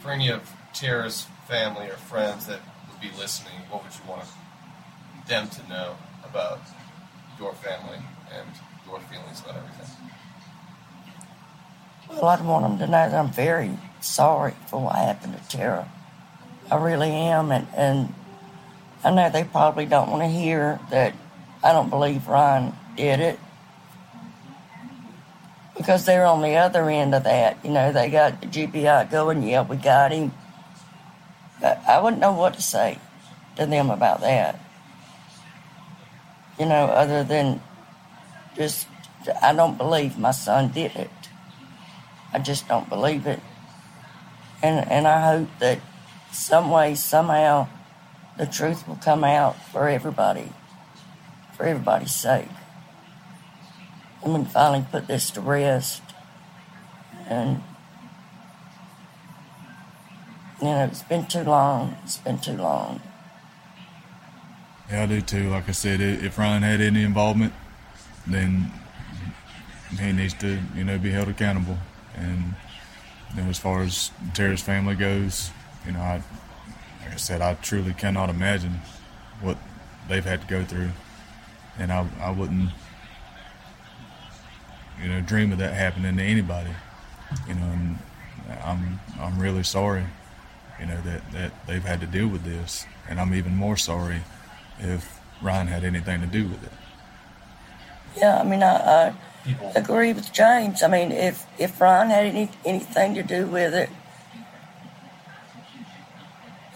For 0.00 0.10
any 0.10 0.28
of 0.28 0.50
Tara's 0.74 1.26
family 1.46 1.86
or 1.86 1.96
friends 1.96 2.46
that 2.46 2.60
would 2.90 3.00
be 3.00 3.16
listening, 3.16 3.52
what 3.70 3.84
would 3.84 3.92
you 3.92 4.10
want 4.10 4.26
them 5.28 5.48
to 5.48 5.68
know 5.68 5.96
about 6.24 6.60
your 7.38 7.52
family 7.54 7.98
and 8.32 8.48
your 8.86 8.98
feelings 9.00 9.40
about 9.40 9.56
everything? 9.56 9.86
Well, 12.08 12.24
I 12.24 12.40
want 12.40 12.64
them 12.64 12.78
to 12.78 12.86
know 12.86 13.10
that 13.10 13.14
I'm 13.14 13.30
very 13.30 13.78
sorry 14.00 14.54
for 14.66 14.80
what 14.80 14.96
happened 14.96 15.36
to 15.36 15.56
Tara. 15.56 15.88
I 16.70 16.76
really 16.76 17.10
am, 17.10 17.52
and, 17.52 17.66
and 17.76 18.14
I 19.04 19.10
know 19.12 19.30
they 19.30 19.44
probably 19.44 19.86
don't 19.86 20.10
want 20.10 20.22
to 20.22 20.28
hear 20.28 20.80
that 20.90 21.14
I 21.62 21.72
don't 21.72 21.90
believe 21.90 22.26
Ryan 22.26 22.72
did 22.96 23.20
it 23.20 23.38
because 25.76 26.06
they're 26.06 26.24
on 26.24 26.42
the 26.42 26.56
other 26.56 26.88
end 26.88 27.14
of 27.14 27.24
that. 27.24 27.62
You 27.64 27.70
know, 27.70 27.92
they 27.92 28.10
got 28.10 28.40
the 28.40 28.46
GBI 28.46 29.10
going, 29.10 29.42
yeah, 29.42 29.62
we 29.62 29.76
got 29.76 30.12
him. 30.12 30.32
But 31.60 31.80
I 31.86 32.00
wouldn't 32.00 32.20
know 32.20 32.32
what 32.32 32.54
to 32.54 32.62
say 32.62 32.98
to 33.56 33.66
them 33.66 33.90
about 33.90 34.20
that. 34.20 34.60
You 36.58 36.66
know, 36.66 36.86
other 36.86 37.22
than 37.24 37.60
just, 38.56 38.88
I 39.42 39.52
don't 39.52 39.76
believe 39.76 40.18
my 40.18 40.30
son 40.30 40.72
did 40.72 40.96
it. 40.96 41.10
I 42.32 42.38
just 42.38 42.66
don't 42.68 42.88
believe 42.88 43.26
it. 43.26 43.40
And, 44.62 44.90
and 44.90 45.06
I 45.06 45.20
hope 45.20 45.48
that 45.58 45.80
some 46.32 46.70
way, 46.70 46.94
somehow, 46.94 47.68
the 48.38 48.46
truth 48.46 48.86
will 48.88 48.96
come 48.96 49.24
out 49.24 49.56
for 49.70 49.88
everybody, 49.88 50.52
for 51.56 51.64
everybody's 51.64 52.14
sake. 52.14 52.48
And 54.26 54.34
we 54.36 54.44
finally 54.44 54.84
put 54.90 55.06
this 55.06 55.30
to 55.30 55.40
rest. 55.40 56.02
And, 57.28 57.62
you 60.60 60.66
know, 60.66 60.84
it's 60.86 61.04
been 61.04 61.26
too 61.26 61.44
long. 61.44 61.96
It's 62.02 62.16
been 62.16 62.40
too 62.40 62.56
long. 62.56 63.00
Yeah, 64.90 65.04
I 65.04 65.06
do 65.06 65.20
too. 65.20 65.50
Like 65.50 65.68
I 65.68 65.72
said, 65.72 66.00
if 66.00 66.38
Ryan 66.38 66.64
had 66.64 66.80
any 66.80 67.04
involvement, 67.04 67.52
then 68.26 68.72
he 69.96 70.10
needs 70.10 70.34
to, 70.34 70.58
you 70.74 70.82
know, 70.82 70.98
be 70.98 71.12
held 71.12 71.28
accountable. 71.28 71.78
And 72.16 72.56
you 73.36 73.42
know, 73.42 73.48
as 73.48 73.60
far 73.60 73.82
as 73.82 74.10
Terry's 74.34 74.60
family 74.60 74.96
goes, 74.96 75.50
you 75.86 75.92
know, 75.92 76.00
I, 76.00 76.22
like 77.02 77.12
I 77.12 77.16
said, 77.16 77.42
I 77.42 77.54
truly 77.54 77.92
cannot 77.92 78.28
imagine 78.28 78.80
what 79.40 79.56
they've 80.08 80.24
had 80.24 80.40
to 80.40 80.46
go 80.48 80.64
through, 80.64 80.90
and 81.78 81.92
I, 81.92 82.08
I 82.20 82.30
wouldn't, 82.30 82.70
you 85.02 85.08
know, 85.08 85.20
dream 85.20 85.52
of 85.52 85.58
that 85.58 85.74
happening 85.74 86.16
to 86.16 86.22
anybody. 86.22 86.70
You 87.48 87.54
know, 87.54 87.66
and 87.66 87.98
I'm, 88.64 89.00
I'm 89.20 89.38
really 89.38 89.62
sorry, 89.62 90.04
you 90.80 90.86
know, 90.86 91.00
that 91.02 91.32
that 91.32 91.66
they've 91.66 91.84
had 91.84 92.00
to 92.00 92.06
deal 92.06 92.28
with 92.28 92.44
this, 92.44 92.86
and 93.08 93.20
I'm 93.20 93.34
even 93.34 93.54
more 93.56 93.76
sorry 93.76 94.22
if 94.78 95.20
Ryan 95.42 95.66
had 95.66 95.84
anything 95.84 96.20
to 96.20 96.26
do 96.26 96.44
with 96.44 96.62
it. 96.64 96.72
Yeah, 98.16 98.40
I 98.40 98.44
mean, 98.44 98.62
I, 98.62 99.08
I 99.08 99.14
agree 99.74 100.12
with 100.12 100.32
James. 100.32 100.82
I 100.82 100.88
mean, 100.88 101.12
if 101.12 101.44
if 101.58 101.80
Ron 101.80 102.08
had 102.08 102.26
any 102.26 102.50
anything 102.64 103.14
to 103.14 103.22
do 103.22 103.46
with 103.46 103.74
it, 103.74 103.90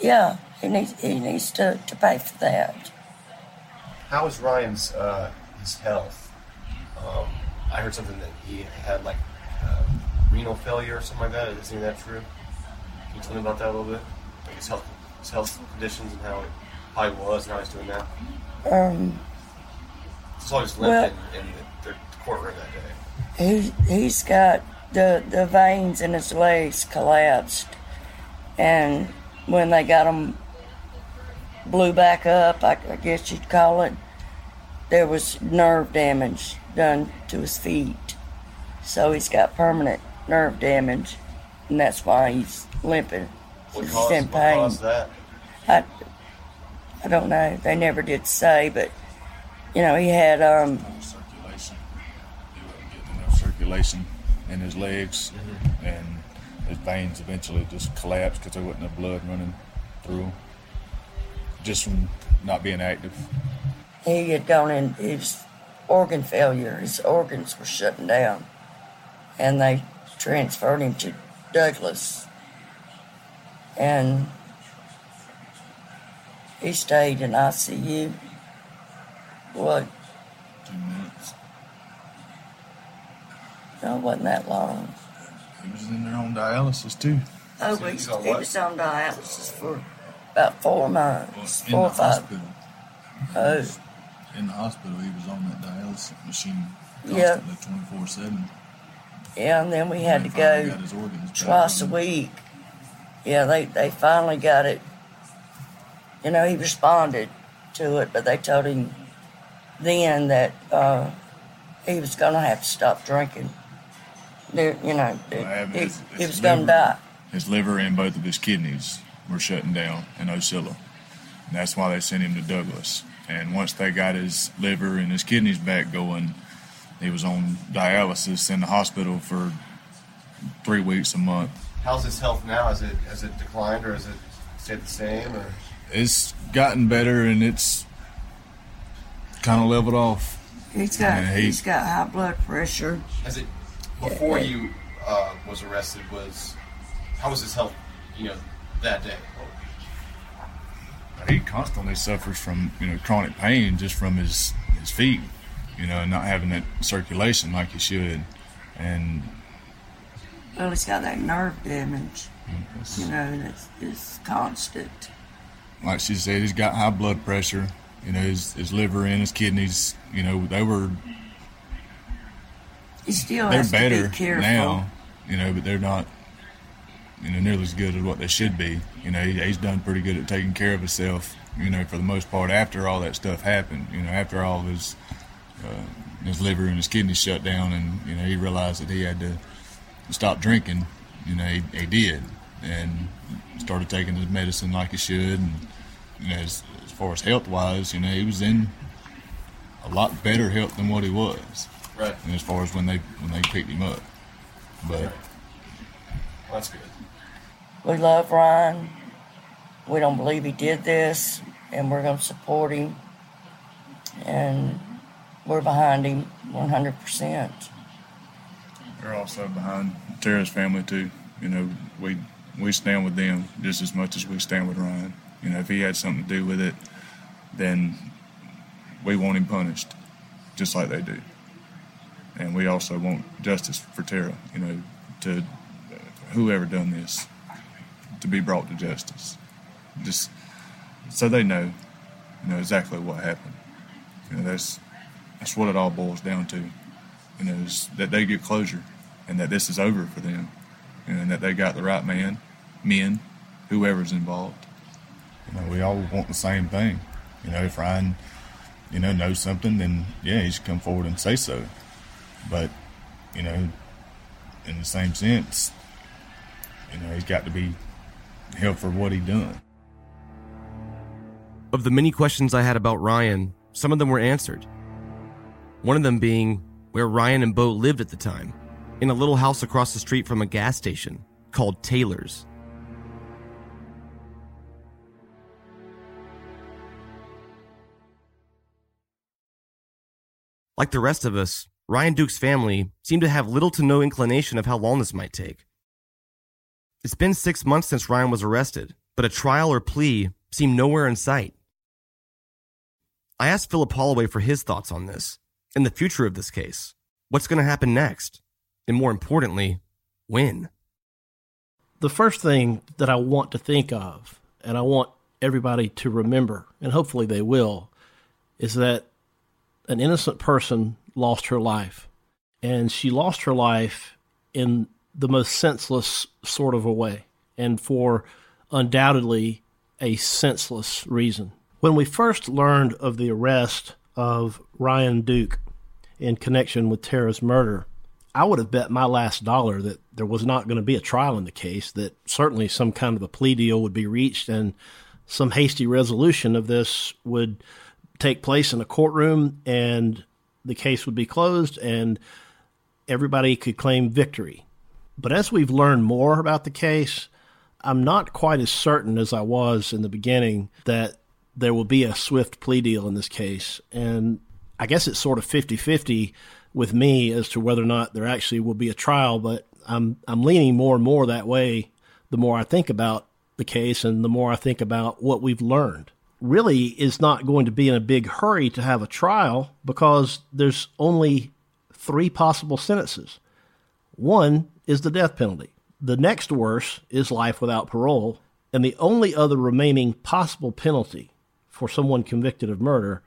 yeah, 0.01 0.37
he 0.61 0.69
needs 0.69 1.01
he 1.01 1.19
needs 1.19 1.51
to, 1.53 1.79
to 1.87 1.97
pay 1.97 2.19
for 2.19 2.37
that. 2.39 2.91
How 4.09 4.27
is 4.27 4.41
Ryan's 4.41 4.93
uh, 4.93 5.31
his 5.61 5.79
health? 5.79 6.33
Um, 6.99 7.27
I 7.73 7.81
heard 7.81 7.95
something 7.95 8.19
that 8.19 8.29
he 8.47 8.63
had 8.85 9.05
like 9.05 9.17
uh, 9.65 9.83
renal 10.33 10.55
failure 10.57 10.97
or 10.97 11.01
something 11.01 11.25
like 11.25 11.33
that. 11.33 11.49
Is 11.49 11.73
any 11.73 11.81
that 11.83 11.99
true? 12.01 12.21
Can 13.09 13.17
you 13.17 13.23
tell 13.23 13.35
me 13.35 13.41
about 13.41 13.59
that 13.59 13.69
a 13.69 13.73
little 13.73 13.85
bit? 13.93 14.01
Like 14.47 14.57
his 14.57 14.69
health, 14.69 14.87
his 15.21 15.31
health 15.31 15.59
conditions 15.73 16.13
and 16.13 16.21
how, 16.23 16.41
it, 16.41 16.47
how 16.95 17.11
he 17.11 17.17
was 17.21 17.45
and 17.47 17.53
how 17.55 17.59
he's 17.61 17.69
doing 17.69 17.87
now. 17.89 18.07
Um, 18.71 19.19
Just 20.39 20.53
always 20.53 20.77
Well- 20.79 21.03
limping 21.03 21.19
in 21.41 21.47
the, 21.83 21.91
the 21.91 21.95
courtroom 22.25 22.55
that 22.57 23.37
day. 23.39 23.73
he 23.87 23.95
he's 23.95 24.23
got 24.23 24.63
the 24.93 25.23
the 25.31 25.47
veins 25.47 26.01
in 26.01 26.13
his 26.13 26.33
legs 26.33 26.85
collapsed, 26.85 27.69
and 28.59 29.07
when 29.47 29.71
they 29.71 29.85
got 29.85 30.07
him 30.07 30.37
blew 31.67 31.93
back 31.93 32.27
up, 32.27 32.63
I, 32.65 32.77
I 32.91 32.97
guess 32.97 33.31
you'd 33.31 33.49
call 33.49 33.83
it. 33.83 33.93
There 34.91 35.07
was 35.07 35.41
nerve 35.41 35.93
damage 35.93 36.57
done 36.75 37.13
to 37.29 37.39
his 37.39 37.59
feet. 37.59 38.17
So 38.83 39.13
he's 39.13 39.29
got 39.29 39.55
permanent 39.57 40.01
nerve 40.29 40.59
damage, 40.61 41.17
and 41.69 41.79
that's 41.79 42.05
why 42.05 42.33
he's 42.33 42.67
limping. 42.83 43.29
What 43.73 43.85
he's 43.85 43.93
caused, 43.93 44.13
in 44.13 44.25
what 44.25 44.33
pain. 44.33 44.55
caused 44.57 44.83
that? 44.83 45.11
I, 45.69 45.85
I 47.05 47.09
don't 47.09 47.29
know. 47.29 47.59
They 47.63 47.77
never 47.77 48.03
did 48.03 48.27
say, 48.27 48.71
but 48.73 48.91
you 49.75 49.83
know, 49.83 49.97
he 49.97 50.09
had 50.09 50.43
um, 50.43 50.79
circulation. 51.01 51.77
He 52.55 52.61
wasn't 52.67 52.93
getting 52.93 53.17
enough 53.17 53.39
circulation 53.39 54.07
in 54.49 54.61
his 54.61 54.77
legs, 54.77 55.33
and 55.85 56.07
his 56.69 56.79
veins 56.79 57.21
eventually 57.21 57.67
just 57.71 57.95
collapsed 57.97 58.41
because 58.41 58.55
there 58.55 58.63
wasn't 58.63 58.85
enough 58.85 58.97
blood 58.97 59.21
running 59.29 59.55
through 60.03 60.23
'em. 60.25 60.33
Just 61.63 61.85
from 61.85 62.09
not 62.43 62.63
being 62.63 62.81
active. 62.81 63.13
he 64.05 64.31
had 64.31 64.47
gone 64.47 64.71
in 64.71 64.95
his 64.95 65.43
organ 65.91 66.23
failure. 66.23 66.77
His 66.77 67.01
organs 67.01 67.59
were 67.59 67.65
shutting 67.67 68.07
down, 68.07 68.47
and 69.39 69.61
they 69.61 69.83
transferred 70.19 70.81
him 70.81 70.95
to 70.95 71.13
Douglas, 71.53 72.27
and 73.77 74.29
he 76.61 76.73
stayed 76.73 77.21
in 77.21 77.33
ICU. 77.33 78.13
What? 79.55 79.87
Two 80.65 80.73
months. 80.79 81.35
No, 83.83 83.97
it 83.97 84.01
wasn't 84.01 84.25
that 84.25 84.49
long. 84.49 84.95
He 85.65 85.73
was 85.73 85.89
in 85.89 86.05
there 86.05 86.15
on 86.15 86.35
dialysis 86.35 86.99
too. 86.99 87.19
Oh, 87.61 87.75
So 87.97 88.19
he, 88.19 88.29
he 88.29 88.35
was 88.35 88.57
on 88.57 88.77
dialysis 88.79 89.51
for 89.53 89.83
about 90.33 90.63
four 90.63 90.89
months, 90.89 91.65
In 91.67 91.73
four 91.73 91.87
or 91.87 91.91
five. 91.91 92.23
hospital. 92.23 92.47
Oh, 93.35 93.67
In 94.39 94.47
the 94.47 94.53
hospital, 94.53 94.97
he 94.99 95.11
was 95.11 95.27
on 95.29 95.49
that 95.51 95.61
dialysis 95.61 96.13
machine 96.27 96.67
constantly, 97.07 97.57
twenty 97.61 97.85
four 97.99 98.07
seven. 98.07 98.45
yeah, 99.37 99.63
and 99.63 99.73
then 99.73 99.89
we 99.89 100.03
had 100.03 100.23
to 100.23 100.27
And 100.29 100.37
go 100.37 100.69
got 100.71 100.81
his 100.81 100.93
organs 100.93 101.31
back 101.31 101.35
twice 101.35 101.81
a 101.83 101.87
week. 101.87 102.31
Yeah, 103.25 103.45
they, 103.45 103.65
they 103.67 103.91
finally 103.91 104.37
got 104.37 104.67
it. 104.67 104.81
You 106.25 106.31
know, 106.31 106.47
he 106.49 106.57
responded 106.57 107.29
to 107.75 107.99
it, 107.99 108.11
but 108.13 108.25
they 108.25 108.37
told 108.37 108.67
him 108.67 108.95
then 109.81 110.29
that 110.29 110.53
uh, 110.71 111.11
he 111.87 111.99
was 112.01 112.15
going 112.15 112.35
to 112.35 112.41
have 112.41 112.61
to 112.63 112.69
stop 112.69 113.05
drinking. 113.05 113.51
There, 114.53 114.77
you 114.85 114.95
know, 114.95 115.19
that 115.31 115.69
he, 115.73 115.79
His- 115.81 116.01
he 116.11 116.17
his 116.17 116.29
was 116.29 116.41
going 116.41 116.61
to 116.61 116.67
die. 116.67 116.99
His 117.33 117.49
liver 117.49 117.79
and 117.79 117.97
both 117.97 118.17
of 118.17 118.23
his 118.23 118.39
kidneys 118.39 118.99
were 119.31 119.39
shutting 119.39 119.73
down 119.73 120.05
in 120.19 120.27
Ocilla. 120.29 120.77
And 121.47 121.55
that's 121.57 121.77
why 121.77 121.91
they 121.95 122.01
sent 122.01 122.23
him 122.23 122.35
to 122.35 122.43
Douglas. 122.43 123.05
And 123.31 123.55
once 123.55 123.73
they 123.73 123.91
got 123.93 124.15
his 124.17 124.51
liver 124.59 124.99
and 124.99 125.11
his 125.13 125.23
kidneys 125.23 125.59
back 125.59 125.93
going, 125.93 126.35
he 127.01 127.11
was 127.11 127.25
on 127.25 127.57
dialysis 127.73 128.51
in 128.51 128.61
the 128.61 128.67
hospital 128.67 129.19
for 129.21 129.53
three 130.65 130.81
weeks 130.81 131.15
a 131.15 131.19
month. 131.19 131.51
How's 131.85 132.05
his 132.05 132.19
health 132.19 132.45
now? 132.45 132.67
Has 132.69 132.83
it 132.83 132.95
has 133.09 133.23
it 133.23 133.37
declined 133.39 133.85
or 133.87 133.95
has 133.95 134.07
it 134.07 134.15
stayed 134.59 134.81
the 134.83 134.87
same? 134.87 135.35
Or 135.37 135.47
It's 135.93 136.33
gotten 136.53 136.89
better 136.89 137.23
and 137.25 137.43
it's 137.43 137.87
kind 139.43 139.63
of 139.63 139.69
leveled 139.71 139.95
off. 139.95 140.37
He's 140.75 140.97
got 140.97 141.25
he- 141.25 141.43
he's 141.43 141.63
got 141.63 141.87
high 141.87 142.05
blood 142.11 142.37
pressure. 142.39 143.01
has 143.25 143.39
it 143.39 143.47
before 144.01 144.39
you 144.39 144.71
uh, 145.07 145.35
was 145.49 145.63
arrested? 145.63 146.03
Was 146.13 146.55
how 147.19 147.31
was 147.31 147.41
his 147.43 147.55
health? 147.55 147.75
You 148.19 148.29
know, 148.29 148.37
that 148.83 149.03
day. 149.05 149.15
He 151.29 151.41
constantly 151.41 151.95
suffers 151.95 152.39
from 152.39 152.73
you 152.81 152.87
know 152.87 152.99
chronic 152.99 153.37
pain 153.37 153.77
just 153.79 153.95
from 153.95 154.17
his 154.17 154.53
his 154.79 154.91
feet, 154.91 155.21
you 155.79 155.87
know, 155.87 156.05
not 156.05 156.25
having 156.25 156.49
that 156.51 156.65
circulation 156.81 157.53
like 157.53 157.69
he 157.73 157.79
should, 157.79 158.25
and 158.79 159.23
Well, 160.57 160.71
he's 160.71 160.85
got 160.85 161.03
that 161.03 161.19
nerve 161.19 161.63
damage. 161.63 162.29
You 162.99 163.07
know, 163.07 163.15
and 163.15 163.43
it's, 163.45 163.69
it's 163.81 164.19
constant. 164.25 165.11
like 165.85 166.01
she 166.01 166.15
said, 166.17 166.41
he's 166.43 166.53
got 166.53 166.75
high 166.75 166.91
blood 166.91 167.25
pressure. 167.25 167.69
You 168.05 168.13
know, 168.13 168.21
his 168.21 168.55
his 168.55 168.73
liver 168.73 169.05
and 169.07 169.21
his 169.21 169.31
kidneys, 169.33 169.95
you 170.13 170.23
know, 170.23 170.47
they 170.47 170.63
were 170.63 170.91
He 173.05 173.13
still 173.13 173.49
they're 173.51 173.65
better 173.65 174.09
be 174.09 174.09
careful. 174.09 174.43
now, 174.43 174.91
you 175.29 175.37
know, 175.37 175.53
but 175.53 175.65
they're 175.65 175.79
not 175.79 176.07
you 177.23 177.31
know 177.31 177.41
nearly 177.41 177.63
as 177.63 177.75
good 177.75 177.95
as 177.95 178.03
what 178.03 178.19
they 178.19 178.27
should 178.27 178.57
be. 178.57 178.81
You 179.03 179.11
know, 179.11 179.23
he, 179.23 179.33
he's 179.33 179.57
done 179.57 179.81
pretty 179.81 180.01
good 180.01 180.17
at 180.17 180.29
taking 180.29 180.53
care 180.53 180.75
of 180.75 180.81
himself. 180.81 181.35
You 181.59 181.71
know, 181.71 181.85
for 181.85 181.97
the 181.97 182.03
most 182.03 182.31
part, 182.31 182.51
after 182.51 182.89
all 182.89 183.01
that 183.01 183.17
stuff 183.17 183.43
happened, 183.43 183.89
you 183.93 184.03
know, 184.03 184.11
after 184.11 184.43
all 184.43 184.63
his 184.63 184.97
uh, 185.65 185.85
his 186.25 186.41
liver 186.41 186.67
and 186.67 186.77
his 186.77 186.89
kidneys 186.89 187.19
shut 187.19 187.43
down, 187.43 187.73
and 187.73 188.01
you 188.07 188.15
know, 188.15 188.25
he 188.25 188.37
realized 188.37 188.83
that 188.83 188.91
he 188.91 189.03
had 189.03 189.21
to 189.21 189.37
stop 190.11 190.41
drinking. 190.41 190.87
You 191.27 191.37
know, 191.37 191.45
he, 191.45 191.63
he 191.77 191.87
did, 191.87 192.23
and 192.63 193.09
started 193.59 193.89
taking 193.91 194.15
his 194.15 194.29
medicine 194.29 194.73
like 194.73 194.91
he 194.91 194.97
should. 194.97 195.39
And 195.39 195.53
you 196.21 196.31
know, 196.31 196.37
as, 196.37 196.63
as 196.85 196.93
far 196.93 197.13
as 197.13 197.21
health 197.21 197.49
wise, 197.49 197.93
you 197.93 198.01
know, 198.01 198.09
he 198.09 198.25
was 198.25 198.41
in 198.41 198.69
a 199.85 199.89
lot 199.89 200.23
better 200.23 200.51
health 200.51 200.77
than 200.77 200.89
what 200.89 201.05
he 201.05 201.11
was. 201.11 201.69
Right. 201.99 202.15
And 202.25 202.35
as 202.35 202.43
far 202.43 202.63
as 202.63 202.75
when 202.75 202.87
they 202.87 202.99
when 203.19 203.33
they 203.33 203.43
picked 203.43 203.69
him 203.69 203.83
up, 203.83 204.01
but 204.89 205.01
Well, 205.01 205.13
that's 206.53 206.71
good. 206.71 206.81
We 207.85 207.97
love 207.97 208.31
Ryan. 208.31 208.91
We 209.89 210.01
don't 210.01 210.17
believe 210.17 210.45
he 210.45 210.53
did 210.53 210.85
this, 210.85 211.41
and 211.73 211.91
we're 211.91 212.03
going 212.03 212.19
to 212.19 212.23
support 212.23 212.73
him. 212.73 212.97
And 214.27 214.79
we're 215.47 215.63
behind 215.63 216.05
him 216.05 216.31
100%. 216.51 217.51
We're 219.03 219.15
also 219.15 219.49
behind 219.49 219.97
Tara's 220.21 220.51
family 220.51 220.83
too. 220.83 221.11
You 221.41 221.49
know, 221.49 221.71
we 221.99 222.19
we 222.59 222.73
stand 222.73 223.05
with 223.05 223.17
them 223.17 223.49
just 223.63 223.81
as 223.81 223.95
much 223.95 224.15
as 224.15 224.27
we 224.27 224.39
stand 224.39 224.69
with 224.69 224.77
Ryan. 224.77 225.15
You 225.43 225.51
know, 225.51 225.61
if 225.61 225.69
he 225.69 225.81
had 225.81 225.97
something 225.97 226.25
to 226.25 226.29
do 226.29 226.45
with 226.45 226.61
it, 226.61 226.75
then 227.55 227.97
we 229.03 229.17
want 229.17 229.39
him 229.39 229.47
punished, 229.47 229.95
just 230.55 230.75
like 230.75 230.91
they 230.91 231.01
do. 231.01 231.17
And 232.39 232.55
we 232.55 232.67
also 232.67 232.99
want 232.99 233.25
justice 233.41 233.79
for 233.79 234.03
Tara. 234.03 234.35
You 234.53 234.61
know, 234.61 234.83
to 235.23 235.43
whoever 236.33 236.67
done 236.67 236.91
this 236.91 237.27
to 238.21 238.29
be 238.29 238.41
brought 238.41 238.69
to 238.69 238.75
justice, 238.75 239.37
just 240.03 240.31
so 241.11 241.29
they 241.29 241.43
know, 241.43 241.73
you 242.45 242.51
know 242.51 242.59
exactly 242.59 242.99
what 242.99 243.23
happened. 243.23 243.55
You 244.31 244.39
know, 244.39 244.43
that's 244.45 244.79
that's 245.39 245.57
what 245.57 245.69
it 245.69 245.77
all 245.77 245.91
boils 245.91 246.21
down 246.21 246.47
to 246.49 246.71
you 247.41 247.47
know, 247.47 247.55
is 247.65 247.89
that 247.97 248.11
they 248.11 248.25
get 248.25 248.43
closure 248.43 248.83
and 249.27 249.41
that 249.41 249.51
this 249.51 249.71
is 249.71 249.79
over 249.79 250.05
for 250.07 250.21
them 250.21 250.51
you 251.09 251.15
know, 251.15 251.23
and 251.23 251.31
that 251.31 251.41
they 251.41 251.55
got 251.55 251.75
the 251.75 251.83
right 251.83 252.05
man, 252.05 252.39
men, 252.85 253.21
whoever's 253.69 254.13
involved. 254.13 254.67
You 255.49 255.61
know, 255.61 255.67
we 255.69 255.81
all 255.81 256.05
want 256.13 256.29
the 256.29 256.35
same 256.35 256.69
thing. 256.69 257.01
You 257.45 257.51
know, 257.51 257.65
if 257.65 257.79
Ryan, 257.79 258.17
you 258.91 258.99
know, 258.99 259.13
knows 259.13 259.39
something, 259.39 259.79
then 259.79 260.05
yeah, 260.23 260.41
he 260.41 260.51
should 260.51 260.65
come 260.65 260.81
forward 260.81 261.07
and 261.07 261.19
say 261.19 261.37
so. 261.37 261.65
But, 262.51 262.71
you 263.35 263.43
know, 263.43 263.69
in 264.67 264.79
the 264.79 264.85
same 264.85 265.15
sense, 265.15 265.73
you 266.93 267.01
know, 267.01 267.15
he's 267.15 267.25
got 267.25 267.45
to 267.45 267.51
be 267.51 267.75
held 268.57 268.79
for 268.79 268.91
what 268.91 269.13
he 269.13 269.19
done. 269.19 269.61
Of 271.73 271.85
the 271.85 271.91
many 271.91 272.11
questions 272.11 272.53
I 272.53 272.63
had 272.63 272.77
about 272.77 272.97
Ryan, 272.97 273.55
some 273.73 273.93
of 273.93 273.99
them 273.99 274.09
were 274.09 274.19
answered. 274.19 274.67
One 275.83 275.97
of 275.97 276.03
them 276.03 276.19
being 276.19 276.63
where 276.93 277.09
Ryan 277.09 277.43
and 277.43 277.55
Bo 277.55 277.71
lived 277.71 278.01
at 278.01 278.09
the 278.09 278.17
time, 278.17 278.53
in 279.01 279.11
a 279.11 279.15
little 279.15 279.37
house 279.37 279.63
across 279.63 279.95
the 279.95 280.01
street 280.01 280.27
from 280.27 280.43
a 280.43 280.47
gas 280.47 280.77
station 280.77 281.25
called 281.53 281.83
Taylor's. 281.83 282.47
Like 290.77 290.91
the 290.91 291.01
rest 291.01 291.25
of 291.25 291.37
us, 291.37 291.69
Ryan 291.89 292.15
Duke's 292.15 292.39
family 292.39 292.91
seemed 293.03 293.23
to 293.23 293.29
have 293.29 293.49
little 293.49 293.71
to 293.73 293.83
no 293.83 294.01
inclination 294.01 294.59
of 294.59 294.67
how 294.67 294.79
long 294.79 294.99
this 294.99 295.13
might 295.13 295.33
take. 295.33 295.67
It's 297.03 297.15
been 297.15 297.35
six 297.35 297.65
months 297.65 297.89
since 297.89 298.09
Ryan 298.09 298.31
was 298.31 298.43
arrested, 298.43 298.95
but 299.17 299.25
a 299.25 299.29
trial 299.29 299.71
or 299.71 299.81
plea 299.81 300.31
seemed 300.53 300.77
nowhere 300.77 301.07
in 301.07 301.17
sight. 301.17 301.55
I 303.39 303.49
asked 303.49 303.71
Philip 303.71 303.93
Holloway 303.93 304.27
for 304.27 304.41
his 304.41 304.63
thoughts 304.63 304.93
on 304.93 305.07
this 305.07 305.39
and 305.75 305.87
the 305.87 305.91
future 305.91 306.27
of 306.27 306.35
this 306.35 306.51
case. 306.51 306.95
What's 307.31 307.47
going 307.47 307.59
to 307.59 307.65
happen 307.65 307.95
next? 307.95 308.43
And 308.87 308.97
more 308.97 309.11
importantly, 309.11 309.81
when? 310.27 310.69
the 312.01 312.11
first 312.11 312.41
thing 312.41 312.81
that 312.97 313.09
I 313.09 313.17
want 313.17 313.53
to 313.53 313.59
think 313.59 313.93
of, 313.93 314.41
and 314.65 314.77
I 314.77 314.81
want 314.81 315.11
everybody 315.41 315.91
to 315.91 316.11
remember, 316.11 316.67
and 316.81 316.93
hopefully 316.93 317.27
they 317.27 317.43
will, 317.43 317.91
is 318.59 318.75
that 318.75 319.05
an 319.89 320.01
innocent 320.01 320.39
person 320.39 320.97
lost 321.15 321.47
her 321.47 321.61
life. 321.61 322.09
And 322.63 322.91
she 322.91 323.11
lost 323.11 323.43
her 323.43 323.55
life 323.55 324.17
in 324.53 324.89
the 325.15 325.29
most 325.29 325.53
senseless 325.53 326.27
sort 326.45 326.75
of 326.75 326.85
a 326.85 326.93
way, 326.93 327.25
and 327.57 327.81
for 327.81 328.25
undoubtedly 328.71 329.63
a 330.01 330.17
senseless 330.17 331.07
reason. 331.07 331.53
When 331.81 331.95
we 331.95 332.05
first 332.05 332.49
learned 332.49 332.95
of 332.95 333.17
the 333.17 333.31
arrest 333.31 333.95
of 334.17 334.61
Ryan 334.79 335.23
Duke 335.23 335.59
in 336.19 336.37
connection 336.37 336.91
with 336.91 337.03
Tara's 337.03 337.43
murder, 337.43 337.87
I 338.35 338.45
would 338.45 338.59
have 338.59 338.71
bet 338.71 338.91
my 338.91 339.07
last 339.07 339.45
dollar 339.45 339.83
that 339.83 340.01
there 340.13 340.27
was 340.27 340.47
not 340.47 340.69
going 340.69 340.77
to 340.77 340.83
be 340.83 340.95
a 340.95 341.01
trial 341.01 341.37
in 341.37 341.45
the 341.45 341.51
case, 341.51 341.91
that 341.93 342.17
certainly 342.27 342.69
some 342.69 342.93
kind 342.93 343.17
of 343.17 343.23
a 343.23 343.29
plea 343.29 343.55
deal 343.55 343.83
would 343.83 343.93
be 343.93 344.07
reached 344.07 344.49
and 344.49 344.75
some 345.27 345.53
hasty 345.53 345.87
resolution 345.87 346.55
of 346.55 346.67
this 346.67 347.15
would 347.25 347.63
take 348.19 348.43
place 348.43 348.73
in 348.73 348.81
a 348.81 348.85
courtroom 348.85 349.61
and 349.65 350.25
the 350.65 350.75
case 350.75 351.07
would 351.07 351.15
be 351.15 351.27
closed 351.27 351.79
and 351.79 352.19
everybody 353.09 353.57
could 353.57 353.77
claim 353.77 354.11
victory. 354.11 354.65
But 355.21 355.33
as 355.33 355.53
we've 355.53 355.71
learned 355.71 356.05
more 356.05 356.39
about 356.39 356.65
the 356.65 356.71
case, 356.71 357.29
I'm 357.83 358.03
not 358.05 358.33
quite 358.33 358.61
as 358.61 358.71
certain 358.71 359.19
as 359.19 359.33
I 359.33 359.43
was 359.43 359.93
in 359.93 360.03
the 360.03 360.09
beginning 360.09 360.71
that 360.85 361.17
there 361.57 361.75
will 361.75 361.85
be 361.85 362.05
a 362.05 362.15
swift 362.15 362.61
plea 362.61 362.81
deal 362.81 363.07
in 363.07 363.15
this 363.15 363.29
case. 363.29 363.81
And 363.93 364.41
I 364.79 364.87
guess 364.87 365.07
it's 365.07 365.19
sort 365.19 365.39
of 365.39 365.45
50 365.45 365.77
50 365.77 366.35
with 366.73 366.95
me 366.95 367.33
as 367.33 367.49
to 367.51 367.61
whether 367.61 367.83
or 367.83 367.87
not 367.87 368.15
there 368.15 368.27
actually 368.27 368.61
will 368.61 368.75
be 368.75 368.89
a 368.89 368.95
trial, 368.95 369.39
but 369.39 369.67
I'm, 369.87 370.17
I'm 370.27 370.43
leaning 370.43 370.77
more 370.77 370.95
and 370.95 371.05
more 371.05 371.27
that 371.27 371.47
way 371.47 371.91
the 372.31 372.37
more 372.37 372.57
I 372.57 372.65
think 372.65 372.89
about 372.89 373.27
the 373.57 373.65
case 373.65 374.05
and 374.05 374.25
the 374.25 374.29
more 374.29 374.53
I 374.53 374.57
think 374.57 374.81
about 374.81 375.23
what 375.23 375.43
we've 375.43 375.61
learned. 375.61 376.13
Really 376.41 376.87
is 376.87 377.21
not 377.21 377.45
going 377.45 377.67
to 377.67 377.73
be 377.73 377.89
in 377.89 377.95
a 377.95 378.01
big 378.01 378.27
hurry 378.27 378.71
to 378.71 378.81
have 378.81 379.03
a 379.03 379.07
trial 379.07 379.77
because 379.85 380.41
there's 380.53 380.89
only 380.99 381.51
three 381.93 382.31
possible 382.31 382.79
sentences. 382.79 383.41
One 384.17 384.69
is 384.87 385.03
the 385.03 385.11
death 385.11 385.37
penalty. 385.37 385.71
The 386.01 386.17
next 386.17 386.51
worst 386.51 387.01
is 387.11 387.31
life 387.31 387.61
without 387.61 387.89
parole. 387.89 388.41
And 388.73 388.85
the 388.85 388.97
only 388.99 389.35
other 389.35 389.57
remaining 389.57 390.13
possible 390.15 390.73
penalty 390.73 391.33
for 391.69 391.89
someone 391.89 392.23
convicted 392.23 392.71
of 392.71 392.81
murder 392.81 393.23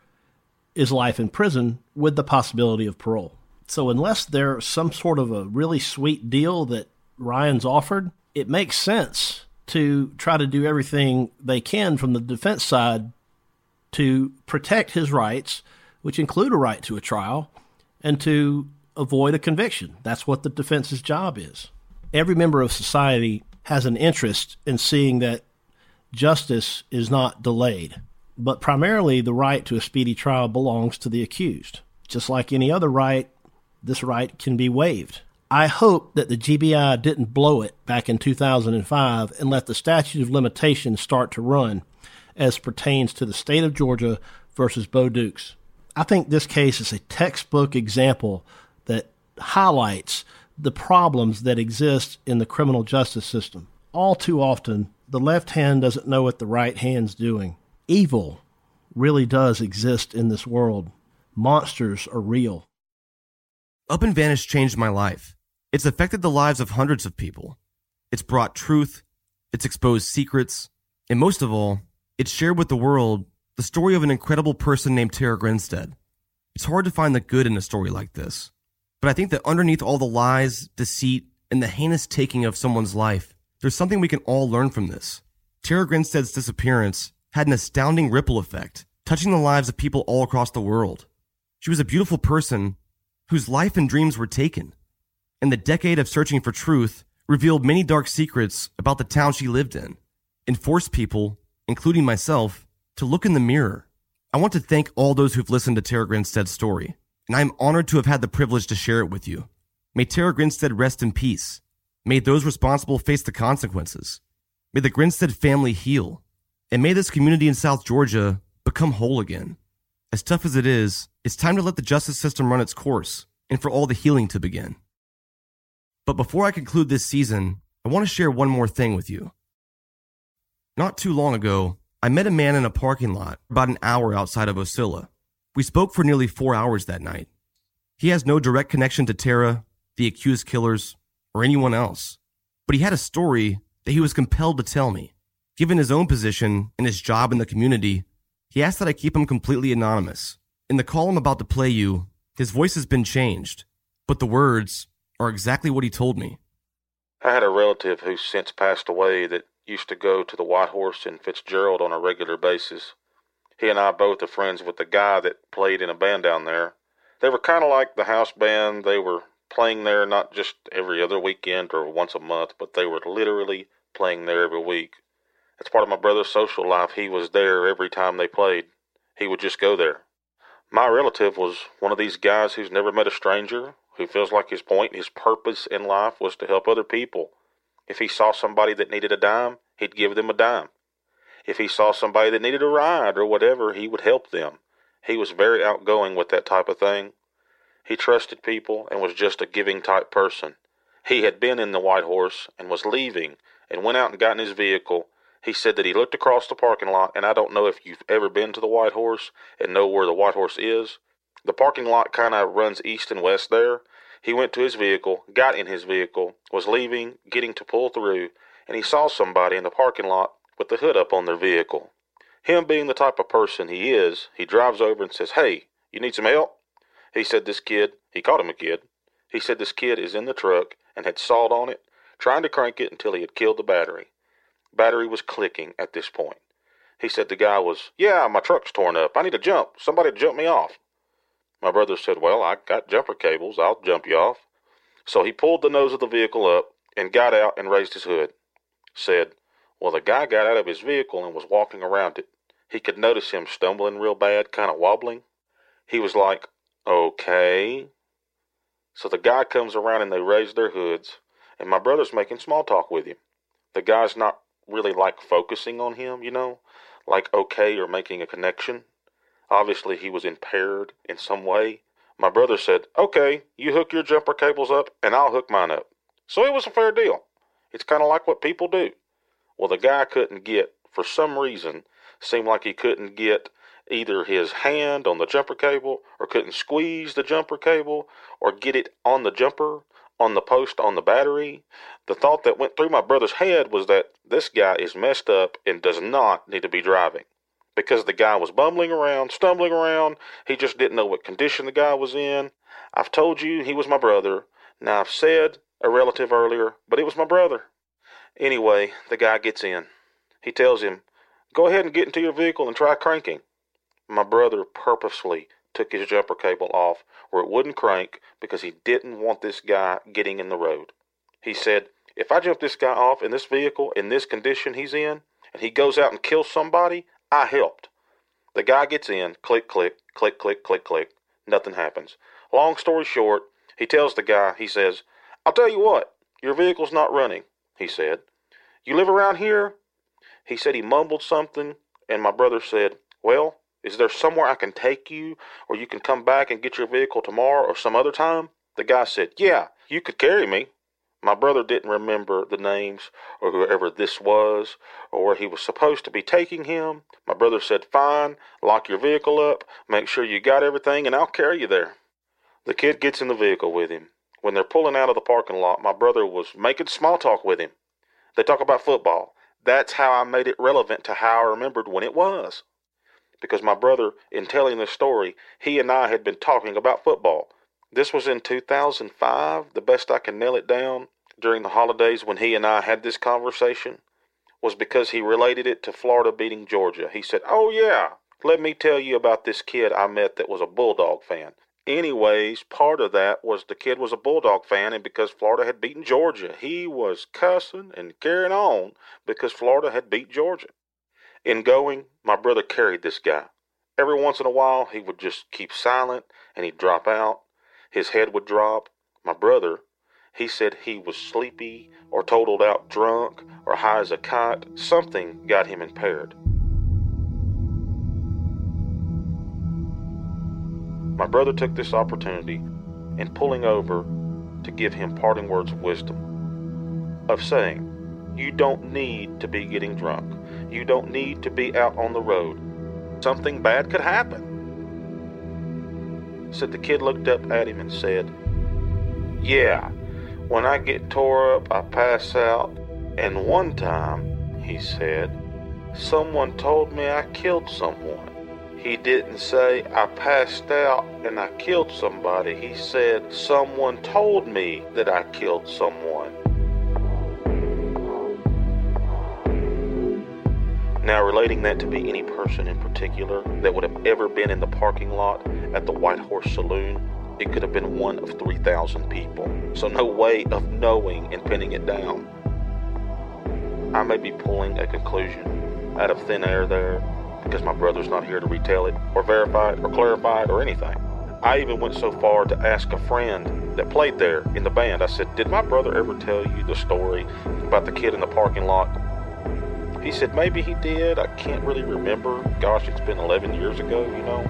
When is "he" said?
137.98-138.10, 142.76-142.82, 143.92-144.00, 148.50-148.64, 155.84-155.92, 163.60-163.70, 176.96-177.08, 179.18-179.28, 188.00-188.08, 191.58-191.68, 193.74-193.88, 195.06-195.18, 197.84-197.98, 201.06-201.24, 205.42-205.52, 205.86-205.94, 214.22-214.32, 218.78-218.82, 223.70-223.92, 224.36-224.46, 227.14-227.24, 228.12-228.22, 229.34-229.40, 233.14-233.22, 237.00-237.10, 245.24-245.32, 252.70-252.80, 255.86-256.00, 269.98-270.10, 282.64-282.74, 300.48-300.56, 303.64-303.74, 310.42-310.52, 318.62-318.74, 321.42-321.54, 325.62-325.70, 333.78-333.86, 334.58-334.68, 337.84-337.88, 340.46-340.58, 340.76-340.82, 355.36-355.48, 375.60-375.80, 382.36-382.54, 385.12-385.22, 387.14-387.22, 396.58-396.88, 404.86-405.00, 410.34-410.48, 410.86-410.98, 444.64-444.80, 448.84-448.98, 452.54-452.76, 490.02-490.12, 490.62-490.74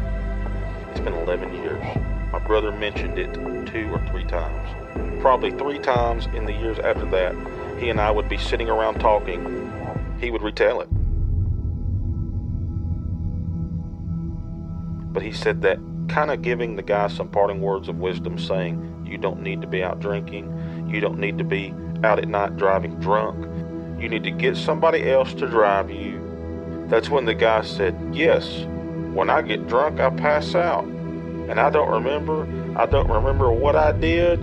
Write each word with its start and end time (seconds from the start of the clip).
It's 0.92 1.00
been 1.00 1.14
11 1.14 1.56
years. 1.56 1.84
My 2.32 2.40
brother 2.40 2.72
mentioned 2.72 3.18
it 3.18 3.34
two 3.66 3.90
or 3.92 4.00
three 4.10 4.26
times. 4.26 5.20
Probably 5.20 5.52
three 5.52 5.80
times 5.80 6.28
in 6.36 6.46
the 6.46 6.54
years 6.54 6.78
after 6.78 7.06
that, 7.06 7.36
he 7.80 7.90
and 7.90 8.00
I 8.00 8.12
would 8.12 8.30
be 8.30 8.38
sitting 8.38 8.70
around 8.70 9.00
talking. 9.00 9.72
He 10.20 10.30
would 10.30 10.44
retell 10.44 10.82
it. 10.82 10.90
But 15.14 15.24
he 15.24 15.32
said 15.32 15.62
that 15.62 15.80
kind 16.10 16.32
of 16.32 16.42
giving 16.42 16.76
the 16.76 16.82
guy 16.82 17.08
some 17.08 17.30
parting 17.30 17.62
words 17.62 17.88
of 17.88 18.00
wisdom, 18.00 18.38
saying, 18.38 19.06
You 19.06 19.18
don't 19.18 19.42
need 19.42 19.62
to 19.62 19.68
be 19.68 19.84
out 19.84 20.00
drinking. 20.00 20.90
You 20.90 21.00
don't 21.00 21.20
need 21.20 21.38
to 21.38 21.44
be 21.44 21.74
out 22.04 22.20
at 22.20 22.28
night 22.28 22.58
driving 22.58 23.00
drunk. 23.00 23.46
You 24.02 24.10
need 24.10 24.24
to 24.24 24.32
get 24.32 24.58
somebody 24.58 25.10
else 25.10 25.34
to 25.36 25.48
drive 25.48 25.90
you. 25.90 26.20
That's 26.90 27.10
when 27.10 27.26
the 27.26 27.34
guy 27.34 27.62
said, 27.62 27.98
Yes, 28.12 28.66
when 29.14 29.30
I 29.30 29.42
get 29.42 29.68
drunk, 29.68 30.00
I 30.00 30.10
pass 30.10 30.56
out. 30.56 30.84
And 30.84 31.60
I 31.60 31.70
don't 31.70 31.90
remember, 31.90 32.48
I 32.78 32.86
don't 32.86 33.10
remember 33.10 33.52
what 33.52 33.76
I 33.76 33.92
did. 33.92 34.40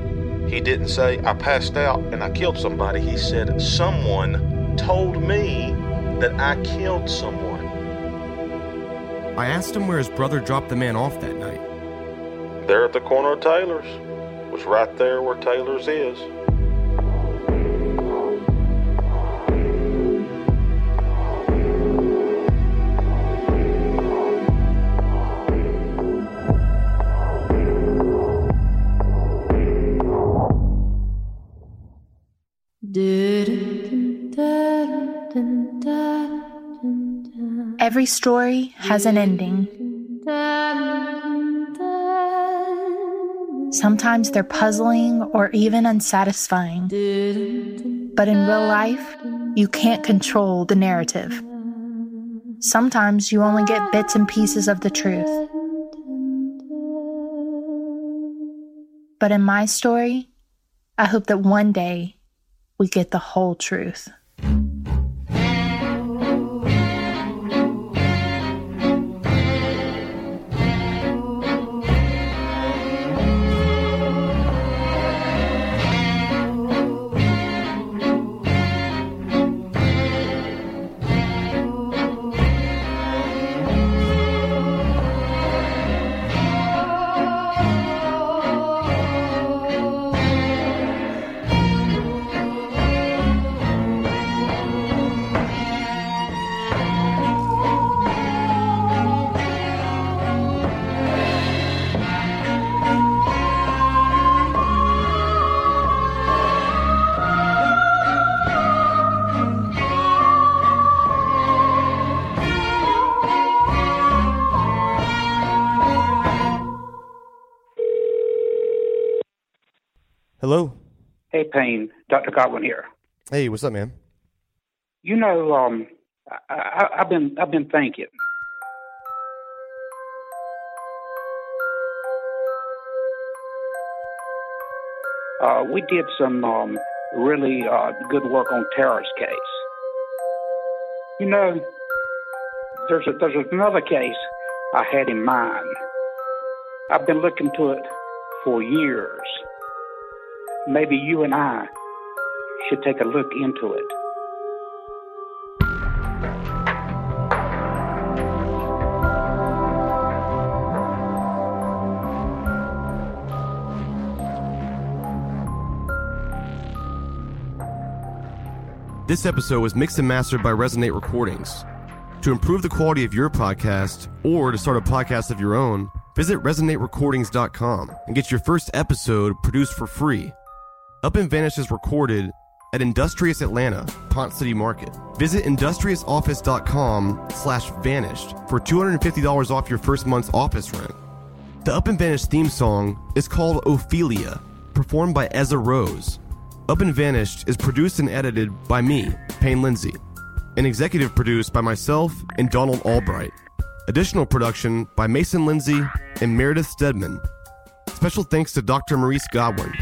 He 0.48 0.60
didn't 0.60 0.88
say, 0.88 1.18
I 1.24 1.34
passed 1.34 1.76
out 1.76 2.00
and 2.12 2.22
I 2.22 2.30
killed 2.30 2.58
somebody. 2.58 3.00
He 3.00 3.16
said, 3.16 3.60
Someone 3.60 4.76
told 4.76 5.22
me 5.22 5.72
that 6.20 6.34
I 6.38 6.60
killed 6.62 7.10
someone. 7.10 7.49
I 9.36 9.46
asked 9.46 9.74
him 9.74 9.86
where 9.88 9.98
his 9.98 10.08
brother 10.08 10.40
dropped 10.40 10.68
the 10.68 10.76
man 10.76 10.96
off 10.96 11.20
that 11.20 11.36
night. 11.36 11.60
There 12.66 12.84
at 12.84 12.92
the 12.92 13.00
corner 13.00 13.32
of 13.32 13.40
Taylor's. 13.40 13.86
Was 14.50 14.64
right 14.64 14.94
there 14.98 15.22
where 15.22 15.36
Taylor's 15.36 15.86
is. 15.88 16.18
Every 37.90 38.06
story 38.06 38.72
has 38.76 39.04
an 39.04 39.18
ending. 39.18 39.66
Sometimes 43.72 44.30
they're 44.30 44.44
puzzling 44.44 45.22
or 45.34 45.50
even 45.50 45.86
unsatisfying. 45.86 46.86
But 48.14 48.28
in 48.28 48.46
real 48.46 48.64
life, 48.68 49.16
you 49.56 49.66
can't 49.66 50.04
control 50.04 50.64
the 50.64 50.76
narrative. 50.76 51.42
Sometimes 52.60 53.32
you 53.32 53.42
only 53.42 53.64
get 53.64 53.90
bits 53.90 54.14
and 54.14 54.28
pieces 54.28 54.68
of 54.68 54.82
the 54.82 54.90
truth. 54.90 55.50
But 59.18 59.32
in 59.32 59.42
my 59.42 59.66
story, 59.66 60.28
I 60.96 61.06
hope 61.06 61.26
that 61.26 61.40
one 61.40 61.72
day 61.72 62.18
we 62.78 62.86
get 62.86 63.10
the 63.10 63.18
whole 63.18 63.56
truth. 63.56 64.08
Payne. 121.52 121.90
Dr. 122.08 122.30
Godwin 122.30 122.62
here. 122.62 122.84
Hey, 123.30 123.48
what's 123.48 123.64
up, 123.64 123.72
man? 123.72 123.92
You 125.02 125.16
know, 125.16 125.54
um, 125.54 125.86
I, 126.48 126.88
I've 126.98 127.08
been 127.08 127.36
I've 127.40 127.50
been 127.50 127.68
thinking. 127.68 128.06
Uh, 135.42 135.64
we 135.72 135.80
did 135.82 136.04
some 136.18 136.44
um, 136.44 136.78
really 137.16 137.62
uh, 137.66 137.92
good 138.10 138.24
work 138.24 138.52
on 138.52 138.66
Tara's 138.76 139.08
case. 139.18 139.28
You 141.18 141.26
know, 141.26 141.60
there's 142.88 143.06
a, 143.06 143.12
there's 143.12 143.46
another 143.50 143.80
case 143.80 144.16
I 144.74 144.84
had 144.84 145.08
in 145.08 145.24
mind. 145.24 145.66
I've 146.90 147.06
been 147.06 147.20
looking 147.20 147.50
to 147.56 147.70
it 147.70 147.82
for 148.44 148.62
years. 148.62 149.20
Maybe 150.68 150.96
you 150.96 151.22
and 151.22 151.34
I 151.34 151.66
should 152.68 152.82
take 152.82 153.00
a 153.00 153.04
look 153.04 153.32
into 153.34 153.72
it. 153.72 153.84
This 169.08 169.26
episode 169.26 169.58
was 169.58 169.74
mixed 169.74 169.98
and 169.98 170.06
mastered 170.06 170.40
by 170.40 170.52
Resonate 170.52 170.94
Recordings. 170.94 171.64
To 172.22 172.30
improve 172.30 172.62
the 172.62 172.68
quality 172.68 173.04
of 173.04 173.12
your 173.12 173.28
podcast 173.28 174.08
or 174.22 174.52
to 174.52 174.58
start 174.58 174.76
a 174.76 174.80
podcast 174.82 175.32
of 175.32 175.40
your 175.40 175.56
own, 175.56 175.90
visit 176.14 176.38
resonaterecordings.com 176.40 177.90
and 178.06 178.14
get 178.14 178.30
your 178.30 178.38
first 178.40 178.70
episode 178.72 179.34
produced 179.42 179.72
for 179.72 179.88
free. 179.88 180.32
Up 181.02 181.16
and 181.16 181.30
Vanished 181.30 181.56
is 181.56 181.70
recorded 181.70 182.30
at 182.74 182.82
Industrious 182.82 183.40
Atlanta, 183.40 183.86
Ponce 184.10 184.36
City 184.36 184.52
Market. 184.52 184.90
Visit 185.16 185.44
industriousoffice.com 185.44 187.28
slash 187.34 187.70
vanished 187.82 188.36
for 188.48 188.60
$250 188.60 189.50
off 189.50 189.70
your 189.70 189.78
first 189.78 190.06
month's 190.06 190.30
office 190.34 190.70
rent. 190.74 190.92
The 191.64 191.74
Up 191.74 191.88
and 191.88 191.98
Vanished 191.98 192.30
theme 192.30 192.50
song 192.50 193.12
is 193.16 193.28
called 193.28 193.62
Ophelia, 193.66 194.40
performed 194.74 195.14
by 195.14 195.26
Ezra 195.28 195.58
Rose. 195.58 196.18
Up 196.68 196.82
and 196.82 196.94
Vanished 196.94 197.48
is 197.48 197.56
produced 197.56 197.98
and 197.98 198.10
edited 198.10 198.50
by 198.68 198.82
me, 198.82 199.08
Payne 199.40 199.62
Lindsey, 199.62 199.94
and 200.58 200.66
executive 200.66 201.14
produced 201.14 201.54
by 201.54 201.62
myself 201.62 202.12
and 202.36 202.50
Donald 202.50 202.82
Albright. 202.82 203.32
Additional 203.88 204.26
production 204.26 204.86
by 204.96 205.06
Mason 205.06 205.46
Lindsey 205.46 205.80
and 206.20 206.36
Meredith 206.36 206.66
Stedman. 206.66 207.20
Special 207.88 208.22
thanks 208.22 208.52
to 208.52 208.60
Dr. 208.60 208.98
Maurice 208.98 209.26
Godwin 209.32 209.72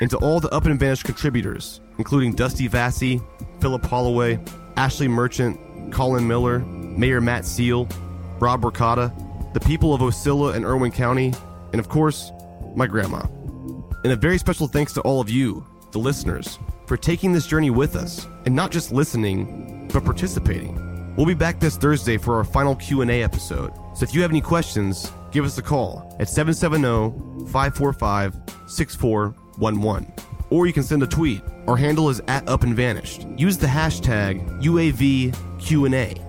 and 0.00 0.10
to 0.10 0.16
all 0.18 0.40
the 0.40 0.50
Up 0.50 0.66
and 0.66 0.78
Vanished 0.78 1.04
contributors, 1.04 1.80
including 1.98 2.34
Dusty 2.34 2.68
Vassy, 2.68 3.20
Philip 3.60 3.84
Holloway, 3.84 4.38
Ashley 4.76 5.08
Merchant, 5.08 5.58
Colin 5.92 6.26
Miller, 6.26 6.58
Mayor 6.60 7.20
Matt 7.20 7.44
Seal, 7.44 7.88
Rob 8.40 8.64
Ricotta, 8.64 9.12
the 9.52 9.60
people 9.60 9.94
of 9.94 10.00
Ocilla 10.00 10.54
and 10.54 10.64
Irwin 10.64 10.90
County, 10.92 11.32
and 11.72 11.80
of 11.80 11.88
course, 11.88 12.32
my 12.74 12.86
grandma. 12.86 13.26
And 14.02 14.12
a 14.12 14.16
very 14.16 14.38
special 14.38 14.66
thanks 14.66 14.92
to 14.94 15.00
all 15.02 15.20
of 15.20 15.30
you, 15.30 15.64
the 15.92 15.98
listeners, 15.98 16.58
for 16.86 16.96
taking 16.96 17.32
this 17.32 17.46
journey 17.46 17.70
with 17.70 17.96
us 17.96 18.26
and 18.46 18.54
not 18.54 18.70
just 18.70 18.92
listening, 18.92 19.88
but 19.92 20.04
participating. 20.04 21.14
We'll 21.16 21.26
be 21.26 21.34
back 21.34 21.60
this 21.60 21.76
Thursday 21.76 22.16
for 22.16 22.34
our 22.36 22.44
final 22.44 22.74
Q&A 22.74 23.22
episode. 23.22 23.72
So 23.94 24.02
if 24.02 24.14
you 24.14 24.22
have 24.22 24.32
any 24.32 24.40
questions, 24.40 25.12
give 25.30 25.44
us 25.44 25.58
a 25.58 25.62
call 25.62 26.16
at 26.18 26.26
770-545-6411. 29.58 30.24
Or 30.50 30.66
you 30.66 30.72
can 30.72 30.82
send 30.82 31.02
a 31.02 31.06
tweet. 31.06 31.42
Our 31.66 31.76
handle 31.76 32.10
is 32.10 32.20
at 32.28 32.48
Up 32.48 32.62
and 32.62 32.76
Vanished. 32.76 33.26
Use 33.36 33.56
the 33.56 33.66
hashtag 33.66 34.62
UAVQA. 34.62 36.20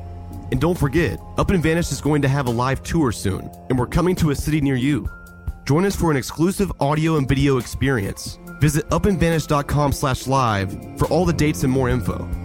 And 0.51 0.61
don't 0.61 0.77
forget, 0.77 1.19
Up 1.37 1.49
and 1.49 1.61
Vanished 1.61 1.91
is 1.91 2.01
going 2.01 2.21
to 2.21 2.27
have 2.27 2.47
a 2.47 2.51
live 2.51 2.81
tour 2.83 3.11
soon, 3.11 3.49
and 3.69 3.77
we're 3.77 3.87
coming 3.87 4.15
to 4.15 4.31
a 4.31 4.35
city 4.35 4.61
near 4.61 4.75
you. 4.75 5.09
Join 5.65 5.85
us 5.85 5.95
for 5.95 6.11
an 6.11 6.17
exclusive 6.17 6.71
audio 6.79 7.17
and 7.17 7.27
video 7.27 7.57
experience. 7.57 8.37
Visit 8.61 8.87
upandvanished.com 8.89 9.91
slash 9.91 10.27
live 10.27 10.71
for 10.97 11.07
all 11.07 11.25
the 11.25 11.33
dates 11.33 11.63
and 11.63 11.73
more 11.73 11.89
info. 11.89 12.44